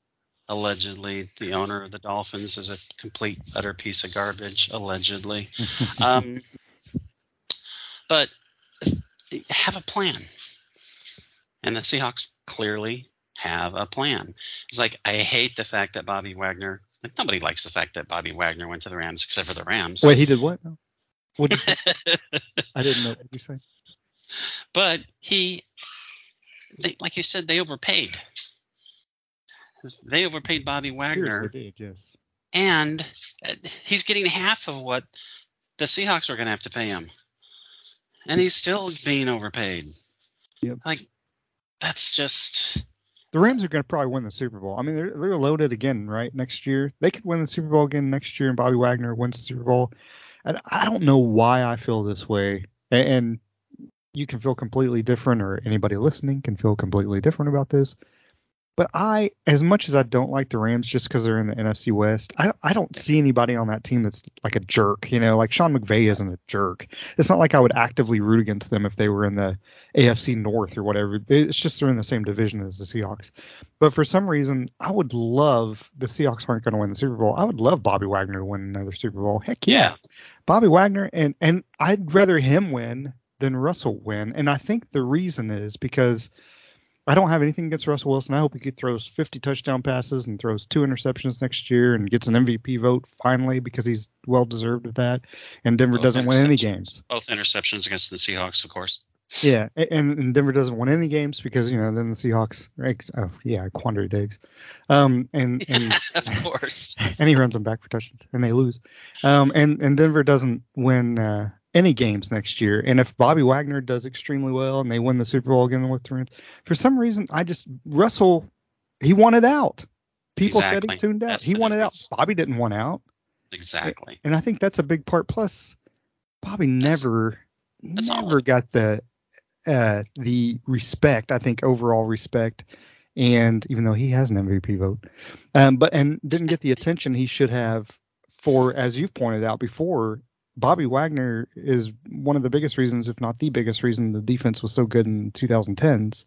[0.49, 4.69] allegedly, the owner of the Dolphins is a complete utter piece of garbage.
[4.71, 5.49] Allegedly,
[6.01, 6.41] um,
[8.09, 8.29] but
[9.49, 10.21] have a plan,
[11.63, 14.33] and the Seahawks clearly have a plan.
[14.69, 16.81] It's like I hate the fact that Bobby Wagner.
[17.03, 19.65] Like nobody likes the fact that Bobby Wagner went to the Rams except for the
[19.65, 20.03] Rams.
[20.03, 20.63] Wait, he did what?
[20.63, 20.77] No.
[21.35, 22.13] What did you?
[22.75, 23.09] I didn't know.
[23.09, 23.59] What did you say?
[24.73, 25.63] but he
[26.79, 28.17] they, like you said they overpaid
[30.05, 32.15] they overpaid bobby wagner Seriously, did yes.
[32.53, 33.05] and
[33.47, 33.53] uh,
[33.85, 35.03] he's getting half of what
[35.77, 37.09] the seahawks are going to have to pay him
[38.27, 39.91] and he's still being overpaid
[40.61, 40.77] Yep.
[40.85, 41.07] like
[41.81, 42.85] that's just
[43.33, 44.77] The Rams are going to probably win the Super Bowl.
[44.79, 46.33] I mean, they're they're loaded again, right?
[46.33, 49.35] Next year, they could win the Super Bowl again next year, and Bobby Wagner wins
[49.35, 49.91] the Super Bowl.
[50.45, 52.63] And I don't know why I feel this way.
[52.91, 53.39] And, and
[54.13, 57.95] you can feel completely different, or anybody listening can feel completely different about this.
[58.75, 61.55] But I, as much as I don't like the Rams just because they're in the
[61.55, 65.11] NFC West, I, I don't see anybody on that team that's like a jerk.
[65.11, 66.87] You know, like Sean McVay isn't a jerk.
[67.17, 69.59] It's not like I would actively root against them if they were in the
[69.95, 71.19] AFC North or whatever.
[71.27, 73.29] It's just they're in the same division as the Seahawks.
[73.77, 77.15] But for some reason, I would love the Seahawks aren't going to win the Super
[77.15, 77.35] Bowl.
[77.37, 79.39] I would love Bobby Wagner to win another Super Bowl.
[79.39, 79.95] Heck yeah, Yeah.
[80.45, 84.33] Bobby Wagner, and and I'd rather him win than Russell win.
[84.33, 86.29] And I think the reason is because
[87.05, 88.33] I don't have anything against Russell Wilson.
[88.33, 92.27] I hope he throws 50 touchdown passes and throws two interceptions next year and gets
[92.27, 95.21] an MVP vote finally because he's well deserved of that.
[95.65, 97.03] And Denver Both doesn't win any games.
[97.09, 98.99] Both interceptions against the Seahawks, of course.
[99.41, 102.69] Yeah, and, and Denver doesn't win any games because you know then the Seahawks.
[102.77, 104.37] right, Oh yeah, Quandre Diggs.
[104.89, 106.95] Um, and and of course.
[107.19, 108.79] and he runs them back for touchdowns and they lose.
[109.23, 112.79] Um, and and Denver doesn't win uh, any games next year.
[112.85, 116.09] And if Bobby Wagner does extremely well and they win the Super Bowl again with
[116.11, 116.29] Rams,
[116.65, 118.49] for some reason I just Russell
[118.99, 119.85] he wanted out.
[120.35, 121.27] People said he tuned out.
[121.27, 121.95] That's he wanted out.
[122.09, 123.01] Bobby didn't want out,
[123.51, 124.19] Exactly.
[124.23, 125.27] and I think that's a big part.
[125.27, 125.75] Plus,
[126.41, 127.37] Bobby never
[127.81, 129.01] that's never got the
[129.67, 131.31] uh, the respect.
[131.31, 132.63] I think overall respect.
[133.15, 135.05] And even though he has an MVP vote,
[135.53, 137.87] um, but and didn't get the attention he should have
[138.41, 140.19] for, as you've pointed out before,
[140.55, 144.61] Bobby Wagner is one of the biggest reasons, if not the biggest reason, the defense
[144.61, 146.25] was so good in 2010s.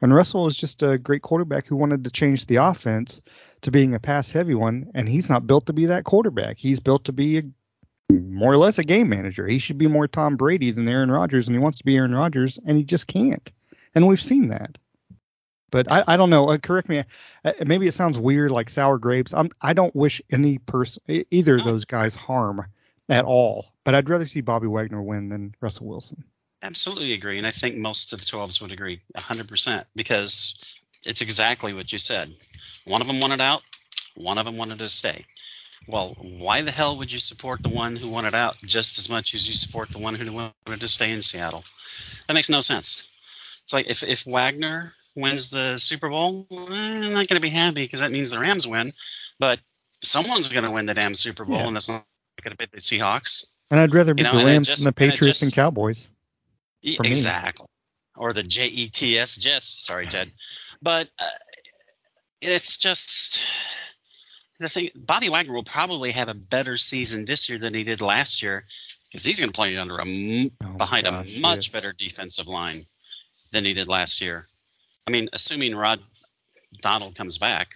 [0.00, 3.22] And Russell was just a great quarterback who wanted to change the offense
[3.62, 6.58] to being a pass heavy one, and he's not built to be that quarterback.
[6.58, 7.42] He's built to be a,
[8.12, 9.46] more or less a game manager.
[9.46, 12.14] He should be more Tom Brady than Aaron Rodgers, and he wants to be Aaron
[12.14, 13.50] Rodgers, and he just can't.
[13.94, 14.78] And we've seen that.
[15.70, 16.50] But I, I don't know.
[16.50, 17.02] Uh, correct me.
[17.44, 19.34] Uh, maybe it sounds weird, like sour grapes.
[19.34, 22.64] I'm, I don't wish any person, either of those guys, harm
[23.08, 23.66] at all.
[23.84, 26.24] But I'd rather see Bobby Wagner win than Russell Wilson.
[26.62, 30.58] Absolutely agree, and I think most of the 12s would agree 100% because
[31.04, 32.28] it's exactly what you said.
[32.84, 33.62] One of them wanted out,
[34.16, 35.24] one of them wanted to stay.
[35.86, 39.34] Well, why the hell would you support the one who wanted out just as much
[39.34, 41.62] as you support the one who wanted to stay in Seattle?
[42.26, 43.04] That makes no sense.
[43.62, 47.50] It's like if, if Wagner wins the Super Bowl, eh, I'm not going to be
[47.50, 48.94] happy because that means the Rams win,
[49.38, 49.60] but
[50.02, 51.66] someone's going to win the damn Super Bowl, Yeah.
[51.68, 52.04] and it's not
[52.42, 53.46] going to be the Seahawks.
[53.70, 56.08] And I'd rather beat know, the and Rams just- than the Patriots and just- Cowboys.
[56.82, 57.08] E- me.
[57.08, 57.66] Exactly.
[58.16, 59.84] Or the J E T S Jets.
[59.84, 60.30] Sorry, Ted.
[60.80, 61.24] But uh,
[62.40, 63.40] it's just
[64.60, 64.90] the thing.
[64.94, 68.64] Bobby Wagner will probably have a better season this year than he did last year
[69.10, 71.72] because he's going to play under a m- Oh, behind gosh, a much yes.
[71.72, 72.86] better defensive line
[73.52, 74.46] than he did last year.
[75.06, 76.00] I mean, assuming Aaron
[76.80, 77.74] Donald comes back,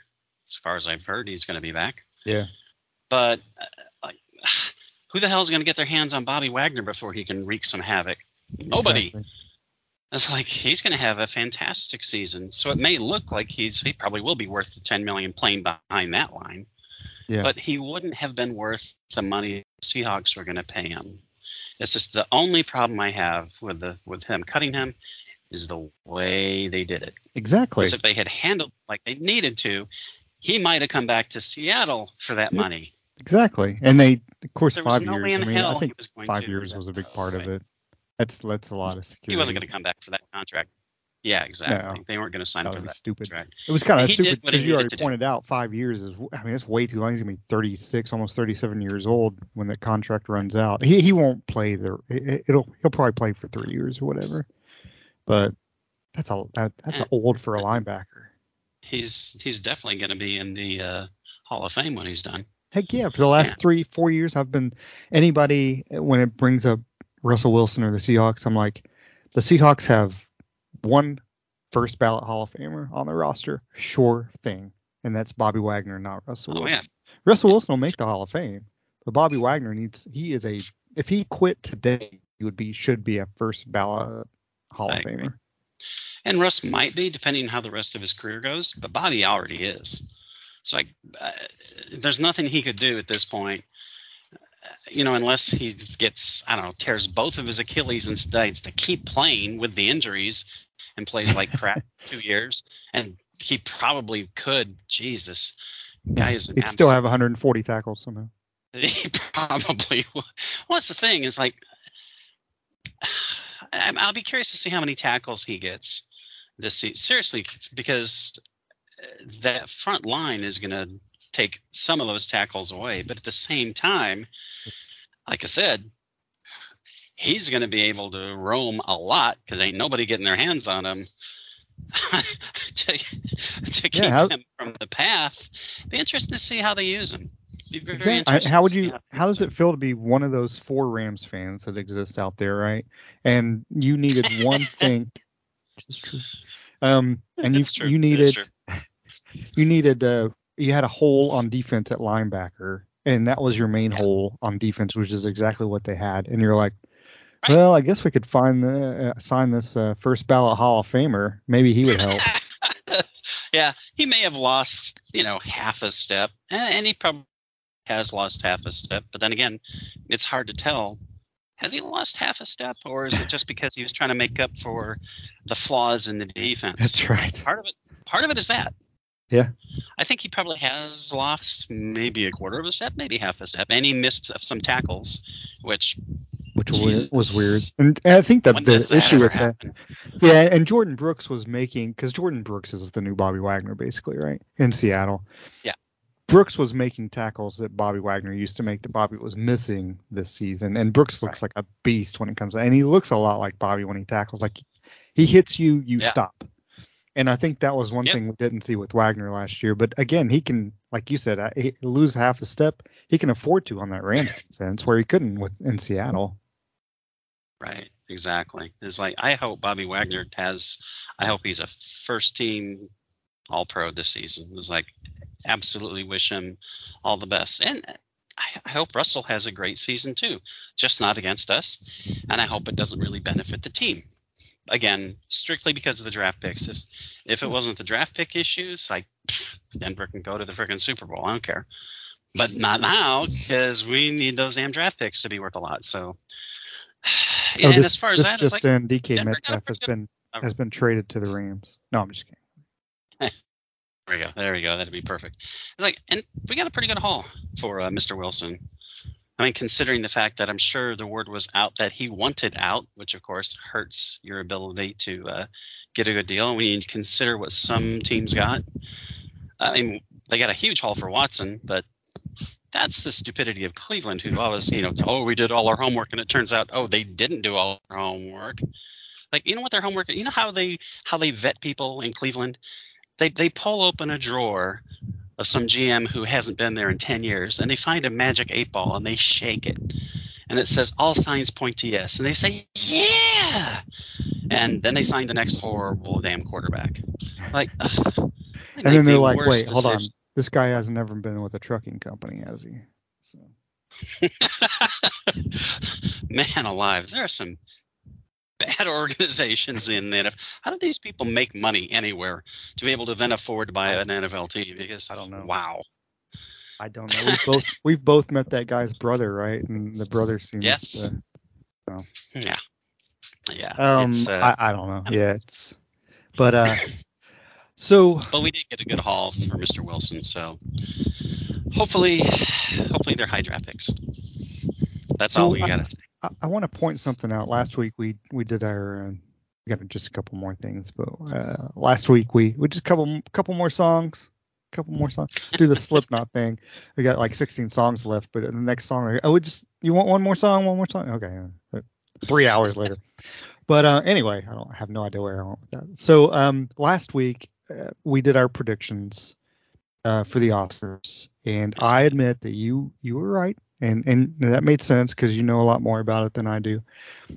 [0.49, 2.05] as far as I've heard, he's going to be back.
[2.25, 2.47] Yeah.
[3.09, 3.65] But uh,
[5.13, 7.47] who the hell is going to get their hands on Bobby Wagner before he can
[7.47, 8.19] wreak some havoc?
[8.59, 9.07] Nobody.
[9.07, 9.25] Exactly.
[10.13, 12.51] It's like he's going to have a fantastic season.
[12.51, 15.63] So it may look like he's he probably will be worth the 10 million playing
[15.63, 16.67] behind that line.
[17.29, 17.43] Yeah.
[17.43, 21.21] But he wouldn't have been worth the money the Seahawks were going to pay him.
[21.79, 24.95] It's just the only problem I have with the with him cutting him
[25.51, 27.15] is the way they did it.
[27.35, 27.83] Exactly.
[27.83, 29.87] Because if they had handled like they needed to,
[30.41, 32.95] he might have come back to Seattle for that money.
[33.21, 33.79] Exactly.
[33.83, 35.41] And they, of course, There five no years.
[35.43, 35.95] I mean, I think
[36.27, 37.63] five years was a big part of it.
[38.19, 39.33] That's that's a lot of security.
[39.33, 40.71] He wasn't going to come back for that contract.
[41.23, 41.99] Yeah, exactly.
[41.99, 42.05] No.
[42.09, 43.29] They weren't going to sign him for that stupid.
[43.31, 43.55] contract.
[43.69, 45.05] It was kind of stupid because you already to do.
[45.05, 46.15] pointed out five years is.
[46.33, 47.11] I mean, it's way too long.
[47.11, 50.83] He's gonna be 36, almost 37 years old when that contract runs out.
[50.83, 51.99] He he won't play the.
[52.09, 54.47] it- It'll he'll probably play for three years or whatever.
[55.27, 55.55] But
[56.15, 57.07] that's a that, that's Yeah.
[57.11, 58.05] old for a linebacker.
[58.81, 61.07] He's he's definitely going to be in the uh,
[61.45, 62.47] Hall of Fame when he's done.
[62.71, 63.09] Heck yeah!
[63.09, 63.55] For the last Yeah.
[63.59, 64.73] three, four years, I've been
[65.13, 66.81] anybody when it brings up
[67.23, 68.89] Russell Wilson or the Seahawks, I'm like,
[69.35, 70.27] the Seahawks have
[70.83, 71.19] one
[71.73, 74.73] first ballot Hall of Famer on their roster, sure thing,
[75.05, 76.81] and that's Bobby Wagner, not Russell Oh Wilson.
[76.85, 78.65] yeah, Russell Wilson will make the Hall of Fame,
[79.05, 80.07] but Bobby Wagner needs.
[80.13, 80.61] He is a.
[80.97, 84.27] If he quit today, he would be should be a first ballot
[84.73, 85.15] Hall I of agree.
[85.15, 85.35] Famer.
[86.25, 89.25] and Russ might be depending on how the rest of his career goes, but Bobby
[89.25, 90.03] already is.
[90.63, 90.89] So like,
[91.21, 91.31] uh,
[91.99, 93.65] there's nothing he could do at this point.
[94.35, 98.17] uh, You know, unless he gets, I don't know, tears both of his Achilles and
[98.17, 100.45] decides to keep playing with the injuries
[100.97, 102.63] and plays like crap two years,
[102.93, 104.77] and he probably could.
[104.87, 105.55] Jesus,
[106.13, 108.29] guy is He'd still have 140 tackles somehow.
[108.73, 110.05] He probably.
[110.15, 110.25] will.
[110.69, 111.57] Well, that's the thing is like,
[113.73, 116.03] I'll be curious to see how many tackles he gets
[116.59, 116.97] this season.
[116.97, 118.39] Seriously, because
[119.43, 120.89] that front line is going to
[121.33, 123.03] take some of those tackles away.
[123.03, 124.27] But at the same time,
[125.29, 125.85] like I said,
[127.15, 130.67] he's going to be able to roam a lot because ain't nobody getting their hands
[130.69, 131.07] on him
[132.75, 135.49] to, to keep Yeah, how- him from the path.
[135.89, 137.31] Be interesting to see how they use him.
[137.71, 138.13] Be very Exactly.
[138.13, 138.91] I- interesting How would you?
[138.91, 142.19] they How does it feel to be one of those four Rams fans that exist
[142.19, 142.85] out there, right?
[143.25, 145.11] And you needed one thing.
[145.77, 146.19] Which is true.
[146.83, 148.37] Um, and you you needed.
[149.57, 153.69] You needed uh you had a hole on defense at linebacker, and that was your
[153.69, 153.99] main Yeah.
[153.99, 156.29] hole on defense, which is exactly what they had.
[156.29, 156.75] And you're like,
[157.49, 157.57] Right.
[157.57, 160.87] well, I guess we could find the uh, sign this uh, first ballot Hall of
[160.87, 161.41] Famer.
[161.49, 162.21] Maybe he would help.
[163.55, 167.25] yeah, he may have lost, you know, half a step, and, and he probably
[167.87, 169.05] has lost half a step.
[169.11, 169.61] But then again,
[170.11, 170.99] it's hard to tell.
[171.57, 174.15] Has he lost half a step, or is it just because he was trying to
[174.15, 174.99] make up for
[175.47, 176.77] the flaws in the defense?
[176.79, 177.43] That's right.
[177.45, 177.75] Part of it.
[178.07, 178.75] Part of it is that.
[179.31, 179.49] Yeah.
[179.99, 183.47] I think he probably has lost maybe a quarter of a step, maybe half a
[183.47, 185.23] step, and he missed some tackles,
[185.63, 185.97] which
[186.55, 187.09] Which Jesus.
[187.13, 187.63] was weird.
[187.79, 189.57] And I think that when the that issue with that?
[190.21, 194.19] Yeah, and Jordyn Brooks was making because Jordyn Brooks is the new Bobby Wagner, basically,
[194.19, 194.43] right?
[194.59, 195.25] In Seattle.
[195.63, 195.73] Yeah.
[196.27, 200.31] Brooks was making tackles that Bobby Wagner used to make that Bobby was missing this
[200.31, 200.77] season.
[200.77, 203.39] And Brooks looks like a beast when it comes to and he looks a lot
[203.39, 204.41] like Bobby when he tackles.
[204.41, 204.59] Like
[205.15, 206.09] he hits you, you Yeah.
[206.09, 206.45] stop.
[207.17, 208.15] And I think that was one Yep.
[208.15, 209.75] thing we didn't see with Wagner last year.
[209.75, 212.83] But again, he can, like you said, he lose half a step.
[213.09, 216.39] He can afford to on that Rams defense where he couldn't with in Seattle.
[217.61, 218.73] Right, exactly.
[218.81, 220.79] It's like I hope Bobby Wagner has.
[221.19, 221.67] I hope he's a
[222.07, 222.89] first team
[223.51, 224.51] All Pro this season.
[224.55, 224.87] It's like
[225.45, 226.57] absolutely wish him
[227.05, 227.85] all the best, and
[228.39, 230.39] I, I hope Russell has a great season too.
[230.77, 231.77] Just not against us,
[232.31, 234.03] and I hope it doesn't really benefit the team.
[234.69, 236.69] Again, strictly because of the draft picks.
[236.69, 236.79] If
[237.25, 239.07] if it wasn't the draft pick issues, like
[239.77, 241.25] Denver can go to the freaking Super Bowl.
[241.25, 241.67] I don't care.
[242.35, 245.85] But not now because we need those damn draft picks to be worth a lot.
[245.85, 246.17] So.
[247.65, 250.09] Oh, and this, as far as that, just like in, DK Denver Metcalf has been
[250.33, 251.79] good- has been traded to the Rams.
[251.91, 253.33] No, I'm just kidding.
[254.07, 254.31] There we go.
[254.37, 254.77] There we go.
[254.77, 255.37] That'd be perfect.
[255.43, 257.25] It's like, and we got a pretty good haul
[257.61, 258.17] for uh, Mr.
[258.17, 258.59] Wilson.
[259.41, 262.57] I mean, considering the fact that I'm sure the word was out that he wanted
[262.59, 265.47] out, which of course hurts your ability to uh,
[265.95, 266.55] get a good deal.
[266.55, 268.61] When you consider what some teams got,
[269.59, 271.87] I mean, they got a huge haul for Watson, but
[272.71, 276.09] that's the stupidity of Cleveland, who always, you know, oh, we did all our homework,
[276.13, 278.59] and it turns out, oh, they didn't do all their homework.
[279.33, 280.11] Like, you know what their homework?
[280.11, 282.59] You know how they how they vet people in Cleveland?
[283.21, 284.83] they they pull open a drawer
[285.41, 288.49] of some GM who hasn't been there in 10 years and they find a magic
[288.53, 289.79] eight ball and they shake it
[290.51, 293.81] and it says all signs point to yes and they say yeah
[294.51, 297.01] and then they sign the next horrible damn quarterback
[297.55, 298.33] like ugh.
[298.77, 300.01] And then they're like, wait, hold on.
[300.37, 302.79] This guy has never been with a trucking company, has he?
[303.21, 303.39] So
[306.31, 307.59] man alive there are some
[308.61, 310.31] bad organizations in there
[310.63, 312.43] how do these people make money anywhere
[312.77, 315.45] to be able to then afford to buy an NFL team because I don't know.
[315.47, 315.83] wow
[316.83, 317.27] I don't know.
[317.27, 319.63] We've both we've both met that guy's brother, right?
[319.63, 321.13] And the brother seems Yes.
[321.91, 322.01] uh,
[322.35, 322.57] yeah
[323.53, 325.11] yeah um uh, I, I don't know.
[325.11, 325.75] Yeah, it's
[326.37, 326.75] but uh
[327.77, 329.81] so but we did get a good haul for Mr.
[329.81, 330.59] Wilson, so
[331.75, 332.19] hopefully,
[332.91, 333.91] hopefully they're high draft picks.
[335.19, 335.97] That's all we I- gotta say.
[336.23, 337.49] I, I want to point something out.
[337.49, 339.13] Last week we we did our uh,
[339.67, 342.89] we got just a couple more things, but uh, last week we we just a
[342.89, 344.31] couple couple more songs,
[344.73, 345.31] couple more songs.
[345.53, 346.59] Do the Slipknot thing.
[346.97, 349.93] We got like 16 songs left, but the next song, like, oh, we just you
[349.95, 351.11] want one more song, one more song.
[351.11, 351.39] Okay,
[351.75, 351.81] uh,
[352.25, 352.97] three hours later.
[353.67, 355.99] But uh, anyway, I don't I have no idea where I went with that.
[355.99, 359.37] So um, last week uh, we did our predictions
[360.05, 364.65] uh, for the Oscars, and I admit that you you were right, and and that
[364.65, 366.83] made sense because you know a lot more about it than I do,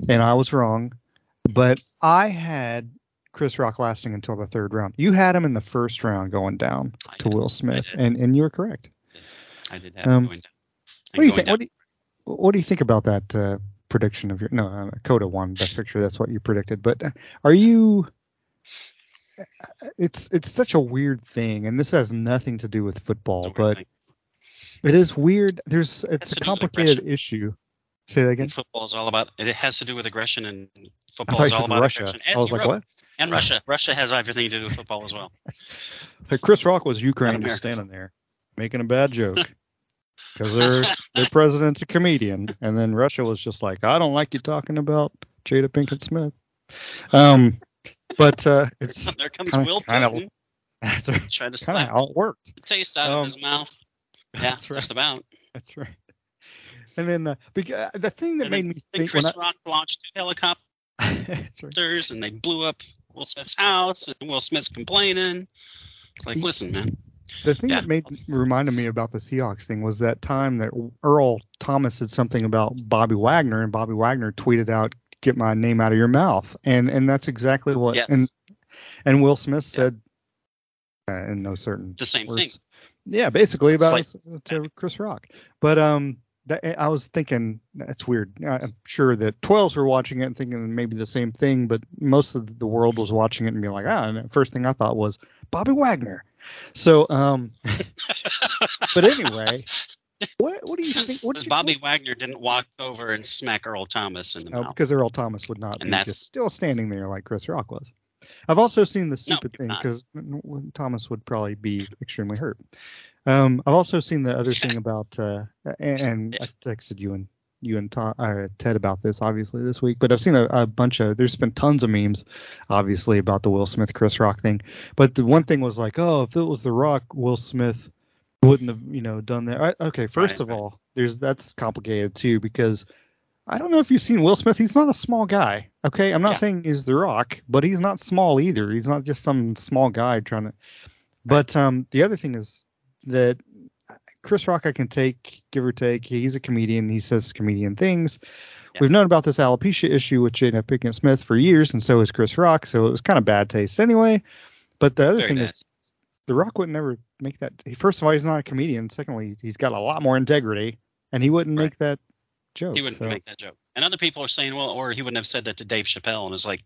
[0.10, 0.94] and I was wrong.
[1.50, 2.89] But I had
[3.34, 4.94] Chris Rock lasting until the third round.
[4.98, 7.34] You had him in the first round going down I to did.
[7.34, 8.89] Will Smith, and and you were correct.
[9.72, 10.52] I did have um, going down.
[11.16, 11.48] What do you think?
[11.48, 11.70] What do you,
[12.26, 13.58] what do you think about that uh,
[13.89, 14.50] prediction of your?
[14.52, 16.00] No, uh, Coda won Best Picture.
[16.00, 16.82] That's what you predicted.
[16.82, 17.12] But uh,
[17.44, 18.08] are you?
[19.98, 23.78] It's it's such a weird thing, and this has nothing to do with football, but
[23.78, 23.88] really
[24.84, 25.62] it is weird.
[25.66, 27.54] There's it's to a complicated issue.
[28.08, 28.50] Say that again.
[28.50, 29.30] football is all about.
[29.38, 30.68] It has to do with aggression, and
[31.16, 32.04] football is all about Russia.
[32.04, 32.22] aggression.
[32.28, 32.84] I As was you like, what?
[33.20, 33.62] And Russia.
[33.68, 35.32] Russia has everything to do with football as well.
[36.30, 38.14] So Chris Rock was Ukraine just standing there
[38.56, 39.38] making a bad joke
[40.34, 40.84] because their
[41.16, 44.78] their president's a comedian, and then Russia was just like, I don't like you talking
[44.78, 45.12] about
[45.46, 46.34] Jada Pinkett Smith.
[47.12, 47.60] Um,
[48.18, 50.30] but uh, it's there comes kinda- Will kinda- Putin
[50.82, 52.56] that's trying to kind of slap how it worked.
[52.56, 53.76] the taste out Um, of his mouth.
[54.36, 54.78] Yeah, that's right.
[54.78, 55.24] just about.
[55.54, 55.88] That's right.
[56.98, 60.00] and then uh, beca- the thing that And made then- me think Chris Rock launched
[60.04, 60.60] two helicopters
[61.64, 62.10] right.
[62.12, 62.82] and they blew up
[63.14, 65.48] Will Smith's house, and Will Smith's complaining.
[66.18, 66.98] It's like, He- listen, man.
[67.46, 67.82] The thing Yeah.
[67.82, 70.70] that made reminded me about the Seahawks thing was that time that
[71.04, 75.80] Earl Thomas said something about Bobby Wagner, and Bobby Wagner tweeted out, "Get my name
[75.82, 77.96] out of your mouth," and and that's exactly what.
[77.96, 78.08] Yes.
[78.10, 78.32] And
[79.06, 79.76] and Will Smith Yeah.
[79.78, 80.02] said,
[81.10, 82.50] uh, in no certain The same words, thing.
[83.06, 85.28] Yeah, basically about Slight- to Chris Rock.
[85.60, 88.34] But um, that, I was thinking that's weird.
[88.45, 92.36] I'm sure that 12s were watching it and thinking maybe the same thing, but most
[92.36, 94.04] of the world was watching it and being like, ah.
[94.06, 95.20] And the first thing I thought was
[95.51, 96.24] Bobby Wagner.
[96.74, 97.51] So um,
[98.95, 99.66] but anyway,
[100.38, 101.24] what what do you think?
[101.24, 104.76] Your- Bobby Wagner didn't walk over and smack Earl Thomas in the Oh, mouth.
[104.76, 107.72] because Earl Thomas would not And be that's- just still standing there like Chris Rock
[107.72, 107.91] was.
[108.48, 110.04] I've also seen the stupid he's thing because
[110.74, 112.58] Thomas would probably be extremely hurt.
[113.26, 115.44] Um, I've also seen the other thing about, uh,
[115.80, 117.28] and, and I texted you and
[117.62, 120.68] you and Tom, uh, Ted about this obviously this week, but I've seen a, a
[120.68, 121.16] bunch of.
[121.16, 122.26] There's been tons of memes,
[122.70, 124.62] obviously about the Will Smith Chris Rock thing.
[124.96, 127.89] But the one thing was like, oh, if it was The Rock, Will Smith
[128.44, 129.62] wouldn't have, you know, done that.
[129.62, 130.56] I, okay, first Right, of right.
[130.56, 132.86] all, there's that's complicated too because
[133.46, 134.58] I don't know if you've seen Will Smith.
[134.58, 135.70] He's not a small guy.
[135.86, 136.38] Okay, I'm not Yeah.
[136.38, 138.72] saying he's The Rock, but he's not small either.
[138.72, 140.54] He's not just some small guy trying to.
[141.26, 142.66] But um, the other thing is
[143.06, 143.38] that
[144.22, 146.06] Chris Rock, I can take, give or take.
[146.06, 146.88] He's a comedian.
[146.88, 148.20] He says comedian things.
[148.76, 148.80] Yeah.
[148.82, 152.12] We've known about this alopecia issue with Jada Pinkett Smith for years, and so is
[152.12, 152.66] Chris Rock.
[152.66, 154.24] So it was kind of bad taste anyway.
[154.80, 155.50] But the other Very thing bad.
[155.50, 155.64] is,
[156.28, 157.52] The Rock would never make that.
[157.76, 158.89] First of all, he's not a comedian.
[158.89, 160.80] Secondly, he's got a lot more integrity,
[161.12, 161.66] and he wouldn't Right.
[161.66, 162.00] make that
[162.56, 162.76] joke.
[162.76, 163.58] He wouldn't so- make that joke.
[163.76, 166.26] And other people are saying, well, or he wouldn't have said that to Dave Chappelle.
[166.26, 166.64] And it's like,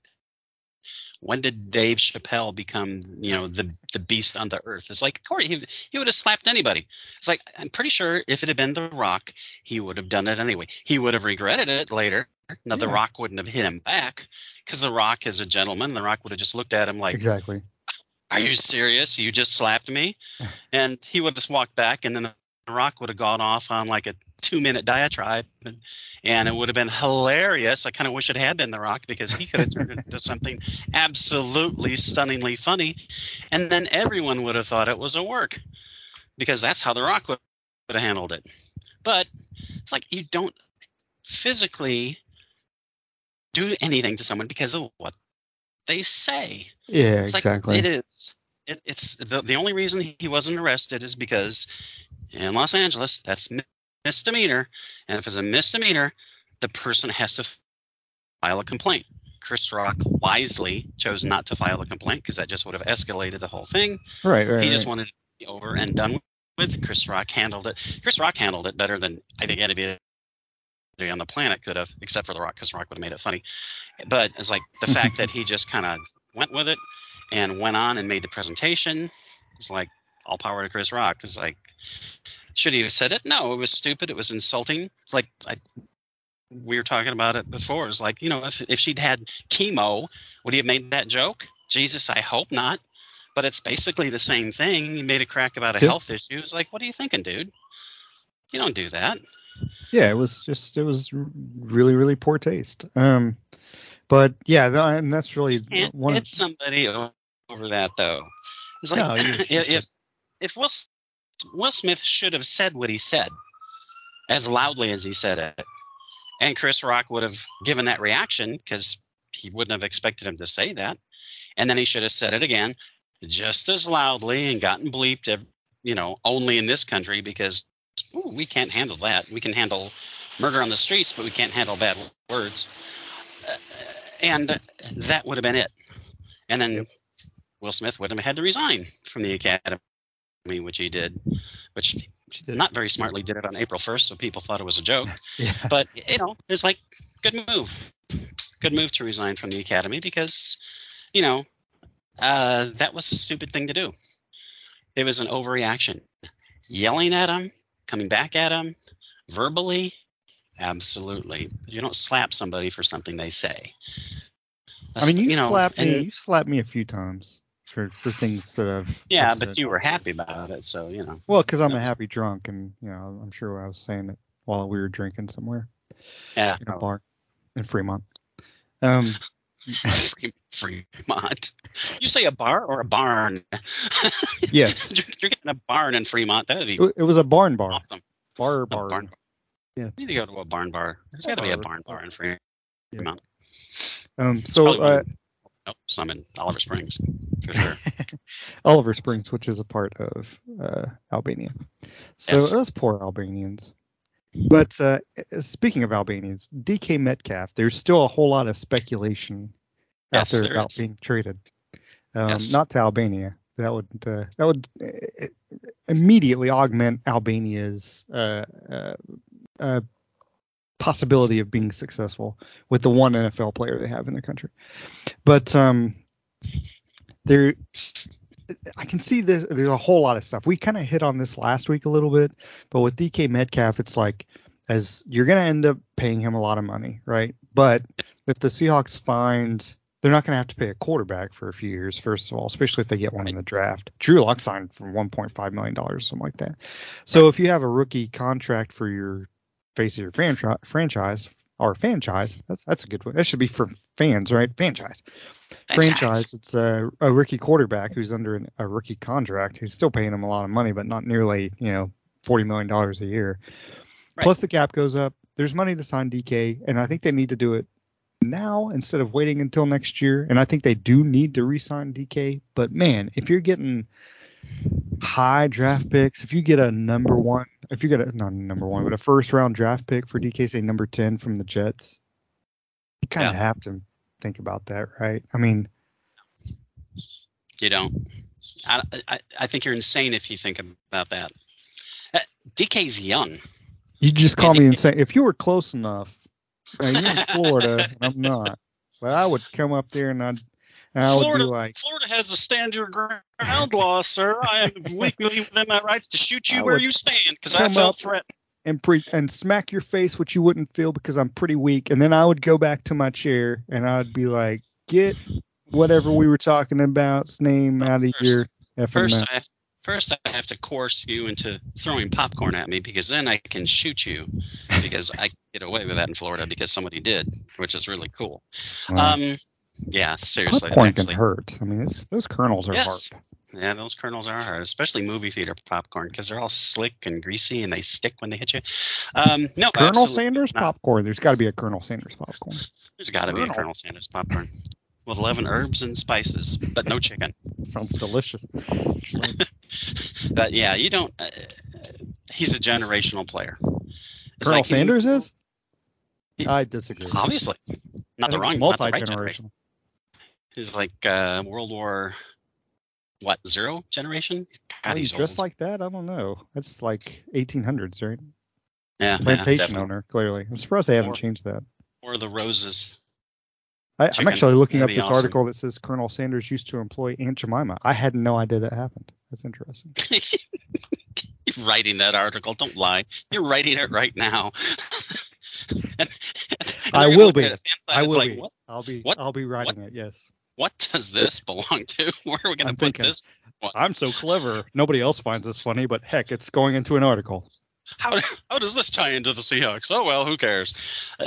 [1.20, 4.86] when did Dave Chappelle become, you know, the the beast on the earth?
[4.90, 6.88] It's like, Corey, he, he would have slapped anybody.
[7.18, 9.34] It's like, I'm pretty sure if it had been The Rock,
[9.64, 10.68] he would have done it anyway.
[10.84, 12.28] He would have regretted it later.
[12.66, 14.28] Now, The Rock wouldn't have hit him back
[14.66, 15.94] because The Rock is a gentleman.
[15.94, 17.62] The Rock would have just looked at him like, exactly.
[18.32, 19.20] are you serious?
[19.20, 20.16] You just slapped me?
[20.72, 22.34] and he would have just walked back, and then The
[22.68, 25.78] The rock would have gone off on like a two minute diatribe, and,
[26.24, 27.86] and it would have been hilarious.
[27.86, 30.06] I kind of wish it had been The Rock because he could have turned it
[30.06, 30.60] into something
[30.94, 32.98] absolutely stunningly funny,
[33.52, 35.58] and then everyone would have thought it was a work
[36.38, 37.40] because that's how The Rock would,
[37.88, 38.46] would have handled it.
[39.02, 39.28] But
[39.78, 40.54] it's like you don't
[41.24, 42.20] physically
[43.54, 45.14] do anything to someone because of what
[45.88, 46.68] they say.
[46.86, 47.76] Yeah, It's exactly.
[47.76, 48.34] Like, it is.
[48.68, 51.68] It, it's the, the only reason he wasn't arrested is because
[52.32, 53.50] in Los Angeles, that's
[54.06, 54.70] misdemeanor,
[55.08, 56.14] and if it's a misdemeanor,
[56.62, 57.48] the person has to
[58.42, 59.06] file a complaint.
[59.42, 63.40] Chris Rock wisely chose not to file a complaint because that just would have escalated
[63.40, 64.00] the whole thing.
[64.24, 64.64] right, right.
[64.64, 64.90] he just right.
[64.90, 66.20] wanted it to be over and done
[66.58, 66.86] with.
[66.86, 68.00] Chris Rock handled it.
[68.02, 69.98] Chris Rock handled it better than I think anybody
[71.00, 73.20] on the planet could have, except for The Rock, because Rock would have made it
[73.20, 73.44] funny.
[74.08, 76.00] But it's like the fact that he just kind of
[76.36, 76.80] went with it
[77.32, 79.10] and went on and made the presentation.
[79.60, 79.90] It's like
[80.28, 81.18] all power to Chris Rock.
[81.24, 81.58] It's like,
[82.54, 83.22] should he have said it?
[83.26, 84.10] No, it was stupid.
[84.10, 84.90] It was insulting.
[85.04, 85.56] It's like I,
[86.52, 87.88] we were talking about it before.
[87.88, 90.08] It's like you know, if if she'd had chemo,
[90.44, 91.48] would he have made that joke?
[91.70, 92.80] Jesus, I hope not.
[93.36, 94.86] But it's basically the same thing.
[94.96, 95.90] He made a crack about a Yeah.
[95.90, 96.40] health issue.
[96.40, 97.52] It's like, what are you thinking, dude?
[98.52, 99.20] You don't do that.
[99.92, 102.86] yeah, it was just it was really really poor taste.
[102.96, 103.36] Um,
[104.08, 106.14] but yeah, th- and that's really Can't one.
[106.16, 107.12] hit somebody over
[107.70, 108.26] that though.
[108.82, 109.16] It's like No,
[109.50, 109.86] if if-
[110.42, 110.70] if Will
[111.54, 113.30] Will Smith should have said what he said
[114.30, 115.66] as loudly as he said it,
[116.42, 118.98] and Chris Rock would have given that reaction because
[119.32, 120.98] he wouldn't have expected him to say that,
[121.56, 122.76] and then he should have said it again
[123.24, 125.46] just as loudly and gotten bleeped.
[125.84, 127.64] You know, only in this country because
[128.16, 129.30] ooh, we can't handle that.
[129.30, 129.92] We can handle
[130.40, 131.98] murder on the streets, but we can't handle bad
[132.30, 132.68] words.
[133.48, 133.56] Uh,
[134.22, 134.60] and
[134.98, 135.72] that would have been it.
[136.50, 136.86] And then
[137.62, 139.80] Will Smith would have had to resign from the academy,
[140.48, 141.20] which he did,
[141.74, 141.96] which
[142.32, 142.56] She did.
[142.58, 145.10] not very smartly did it on April 1st, so people thought it was a joke.
[145.38, 145.54] yeah.
[145.70, 146.78] But you know, it's like
[147.22, 147.92] good move,
[148.60, 150.58] good move to resign from the academy because,
[151.14, 151.46] you know,
[152.22, 153.92] uh, that was a stupid thing to do.
[154.96, 156.02] It was an overreaction.
[156.68, 157.52] Yelling at him,
[157.88, 158.76] coming back at him,
[159.30, 159.94] verbally,
[160.60, 161.50] absolutely.
[161.66, 163.74] You don't slap somebody for something they say.
[164.96, 165.96] I mean, you, know, slapped me.
[165.98, 167.40] and- You slapped me a few times
[167.78, 169.06] for for things that I've.
[169.08, 169.58] Yeah, I've but said.
[169.60, 171.22] you were happy about it, so you know.
[171.28, 174.18] Well, because I'm a happy drunk, and you know, I'm sure I was saying it
[174.46, 175.68] while we were drinking somewhere
[176.36, 176.58] Yeah.
[176.60, 177.04] in a bar
[177.56, 178.04] in Fremont.
[178.82, 179.14] Um,
[180.52, 181.52] Fremont.
[182.00, 183.44] You say a bar or a barn?
[184.52, 186.48] yes, You're getting a barn in Fremont.
[186.48, 188.02] That would be it, was a barn bar, awesome.
[188.38, 188.88] bar bar.
[188.88, 189.12] barn.
[189.76, 189.92] Yeah.
[189.96, 190.98] We need to go to a barn bar.
[191.12, 192.40] There's got to be a barn bar in Fremont.
[192.92, 193.14] Yeah.
[194.18, 195.04] Um, so uh,
[195.68, 196.98] Nope, some in Oliver Springs
[197.46, 197.74] for sure.
[198.66, 201.50] Oliver Springs, which is a part of uh, Albania.
[202.16, 202.52] So Yes.
[202.52, 203.74] those poor Albanians.
[204.50, 205.00] But uh,
[205.42, 209.54] speaking of Albanians, DK Metcalf, there's still a whole lot of speculation
[210.14, 210.78] out there there about is.
[210.78, 211.38] being traded.
[212.16, 212.52] Um, Yes.
[212.54, 213.36] Not to Albania.
[213.58, 215.26] That would uh, that would uh,
[215.88, 218.94] immediately augment Albania's uh, uh,
[219.60, 219.82] uh,
[220.80, 222.38] possibility of being successful
[222.70, 224.50] with the one NFL player they have in their country.
[225.26, 225.96] But um,
[227.26, 227.56] there,
[228.78, 229.46] I can see this.
[229.50, 230.46] There's a whole lot of stuff.
[230.46, 232.32] We kind of hit on this last week a little bit,
[232.70, 234.26] but with DK Metcalf, it's like
[234.70, 237.36] as you're going to end up paying him a lot of money, right?
[237.54, 237.84] But
[238.28, 241.54] if the Seahawks find they're not going to have to pay a quarterback for a
[241.54, 243.90] few years, first of all, especially if they get one in the draft.
[244.00, 246.56] Drew Lock signed for 1.5 million dollars, something like that.
[247.06, 249.28] So if you have a rookie contract for your
[249.78, 253.16] face of your franchise, franchise or franchise, that's that's a good one.
[253.16, 254.50] That should be for fans, right?
[254.58, 255.02] Franchise
[255.74, 256.34] franchise.
[256.34, 260.24] It's a, a rookie quarterback who's under an, a rookie contract who's still paying him
[260.24, 261.92] a lot of money, but not nearly, you know,
[262.24, 263.40] forty million dollars a year.
[264.16, 264.24] Right.
[264.24, 265.14] Plus the cap goes up.
[265.36, 267.66] There's money to sign DK, and I think they need to do it
[268.22, 270.26] now instead of waiting until next year.
[270.30, 272.42] And I think they do need to re-sign DK.
[272.56, 273.88] But man, if you're getting
[275.02, 278.68] high draft picks, if you get a number one, if you get a not number
[278.68, 281.98] one, but a first round draft pick for DK, say number ten from the Jets,
[283.02, 283.40] you kind of Yeah.
[283.40, 283.82] have to
[284.22, 285.24] think about that, right?
[285.34, 285.68] I mean,
[287.60, 288.08] You don't.
[288.66, 290.60] I, I, I think you're insane if you think
[290.92, 291.32] about that.
[292.14, 292.20] Uh,
[292.56, 293.38] DK's young.
[294.00, 294.94] You just call Yeah, me insane.
[294.98, 296.16] If you were close enough,
[296.80, 298.60] now you're in Florida, I'm not.
[299.02, 300.40] But I would come up there and I'd,
[300.94, 304.40] and I would be like, Florida has a stand your ground law, sir.
[304.42, 307.68] I am legally within my rights to shoot you I where you stand because I
[307.70, 308.30] felt threatened.
[308.66, 311.90] and pre and smack your face, which you wouldn't feel because I'm pretty weak.
[311.90, 315.16] And then I would go back to my chair and I'd be like, get
[315.72, 318.46] whatever we were talking about's name out of First- your
[318.78, 319.30] effing First, mouth.
[319.32, 319.42] I,
[319.84, 323.66] first I have to coerce you into throwing popcorn at me because then I can
[323.66, 324.26] shoot you
[324.82, 328.44] because I get away with that in Florida because somebody did, which is really cool.
[328.90, 329.14] Wow.
[329.16, 329.38] Um,
[329.88, 330.70] yeah, seriously.
[330.70, 331.58] Popcorn can hurt.
[331.62, 333.12] I mean, it's, those kernels are Yes.
[333.12, 333.24] hard.
[333.54, 337.64] Yeah, those kernels are hard, especially movie theater popcorn because they're all slick and greasy
[337.64, 338.62] and they stick when they hit you.
[339.16, 340.62] Um, no, Colonel Sanders not.
[340.76, 341.06] popcorn.
[341.06, 342.58] There's got to be a Colonel Sanders popcorn.
[342.98, 343.74] There's got to be a Colonel.
[343.74, 344.50] Sanders popcorn
[345.06, 347.34] with 11 herbs and spices, but no chicken.
[347.64, 348.42] Sounds delicious.
[350.32, 351.14] But yeah, you don't.
[351.20, 351.30] Uh,
[352.32, 353.58] he's a generational player.
[353.62, 355.32] It's Colonel like he- Sanders is?
[356.38, 357.08] He- I disagree.
[357.14, 357.56] Obviously,
[358.18, 359.40] not the I think wrong, the right
[360.58, 362.14] He's like uh, World War,
[363.22, 364.48] what zero generation?
[364.82, 365.38] How God, do you he's dress old.
[365.38, 365.84] like that?
[365.84, 366.42] I don't know.
[366.56, 368.20] That's like 1800s, right?
[369.00, 369.84] yeah, yeah, Plantation definitely.
[369.84, 370.48] owner, clearly.
[370.50, 371.64] I'm surprised they haven't Or- changed that.
[372.02, 372.98] Or the roses.
[374.00, 375.14] I, I'm actually looking up this awesome.
[375.16, 377.78] article that says Colonel Sanders used to employ Aunt Jemima.
[377.84, 379.12] I had no idea that happened.
[379.30, 379.94] That's interesting.
[381.46, 382.56] You're writing that article.
[382.56, 383.06] Don't lie.
[383.32, 384.52] You're writing it right now.
[386.00, 386.10] And-
[386.86, 387.44] and I will be.
[387.44, 388.40] at it, fan side, I will like, be.
[388.40, 389.02] What, I'll be.
[389.02, 389.94] what- I'll be writing it.
[389.94, 390.30] Yes.
[390.58, 392.12] What does this belong to?
[392.24, 393.22] Where are we going to put thinking, this?
[393.62, 393.72] What?
[393.76, 394.66] I'm so clever.
[394.74, 397.50] Nobody else finds this funny, but heck, it's going into an article.
[397.98, 399.92] How, how does this tie into the Seahawks?
[399.92, 400.74] Oh well, who cares?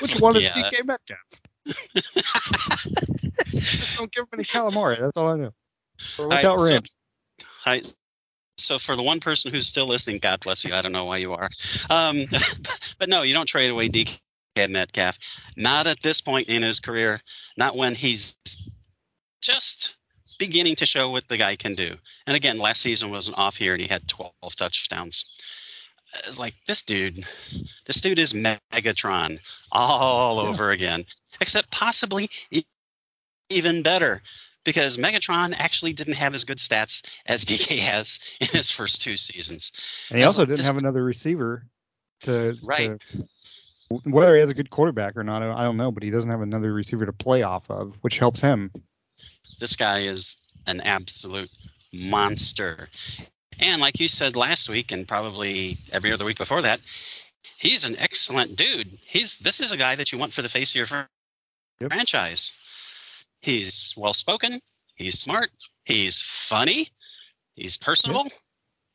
[0.00, 1.18] Which one is yeah, DK Metcalf?
[3.46, 4.98] Just don't give him any calamari.
[4.98, 5.52] That's all I know.
[6.18, 6.96] Or All right, without so- ribs.
[7.64, 7.82] Hi.
[8.56, 10.74] So for the one person who's still listening, God bless you.
[10.74, 11.48] I don't know why you are.
[11.88, 12.24] Um,
[12.98, 14.18] but no, you don't trade away DK
[14.68, 15.16] Metcalf.
[15.56, 17.20] Not at this point in his career.
[17.56, 18.36] Not when he's
[19.48, 19.94] just
[20.38, 21.96] beginning to show what the guy can do.
[22.26, 25.24] And again, last season was an off year and he had 12 touchdowns.
[26.26, 27.24] It's like this dude,
[27.86, 29.40] this dude is Megatron
[29.72, 30.48] all Yeah.
[30.48, 31.04] over again,
[31.40, 32.30] except possibly
[33.50, 34.22] even better
[34.64, 39.16] because Megatron actually didn't have as good stats as DK has in his first two
[39.16, 39.72] seasons.
[40.10, 41.64] And he also like didn't have another receiver
[42.22, 43.00] to, Right.
[43.10, 43.28] to
[44.04, 46.42] whether he has a good quarterback or not, I don't know, but he doesn't have
[46.42, 48.70] another receiver to play off of, which helps him.
[49.60, 50.36] This guy is
[50.66, 51.50] an absolute
[51.92, 52.88] monster.
[53.58, 56.80] And like you said last week, and probably every other week before that,
[57.58, 58.98] he's an excellent dude.
[59.04, 61.02] He's this is a guy that you want for the face of your fr-
[61.80, 61.92] Yep.
[61.92, 62.52] franchise.
[63.40, 64.60] He's well spoken.
[64.96, 65.50] He's smart.
[65.84, 66.88] He's funny.
[67.54, 68.26] He's personable.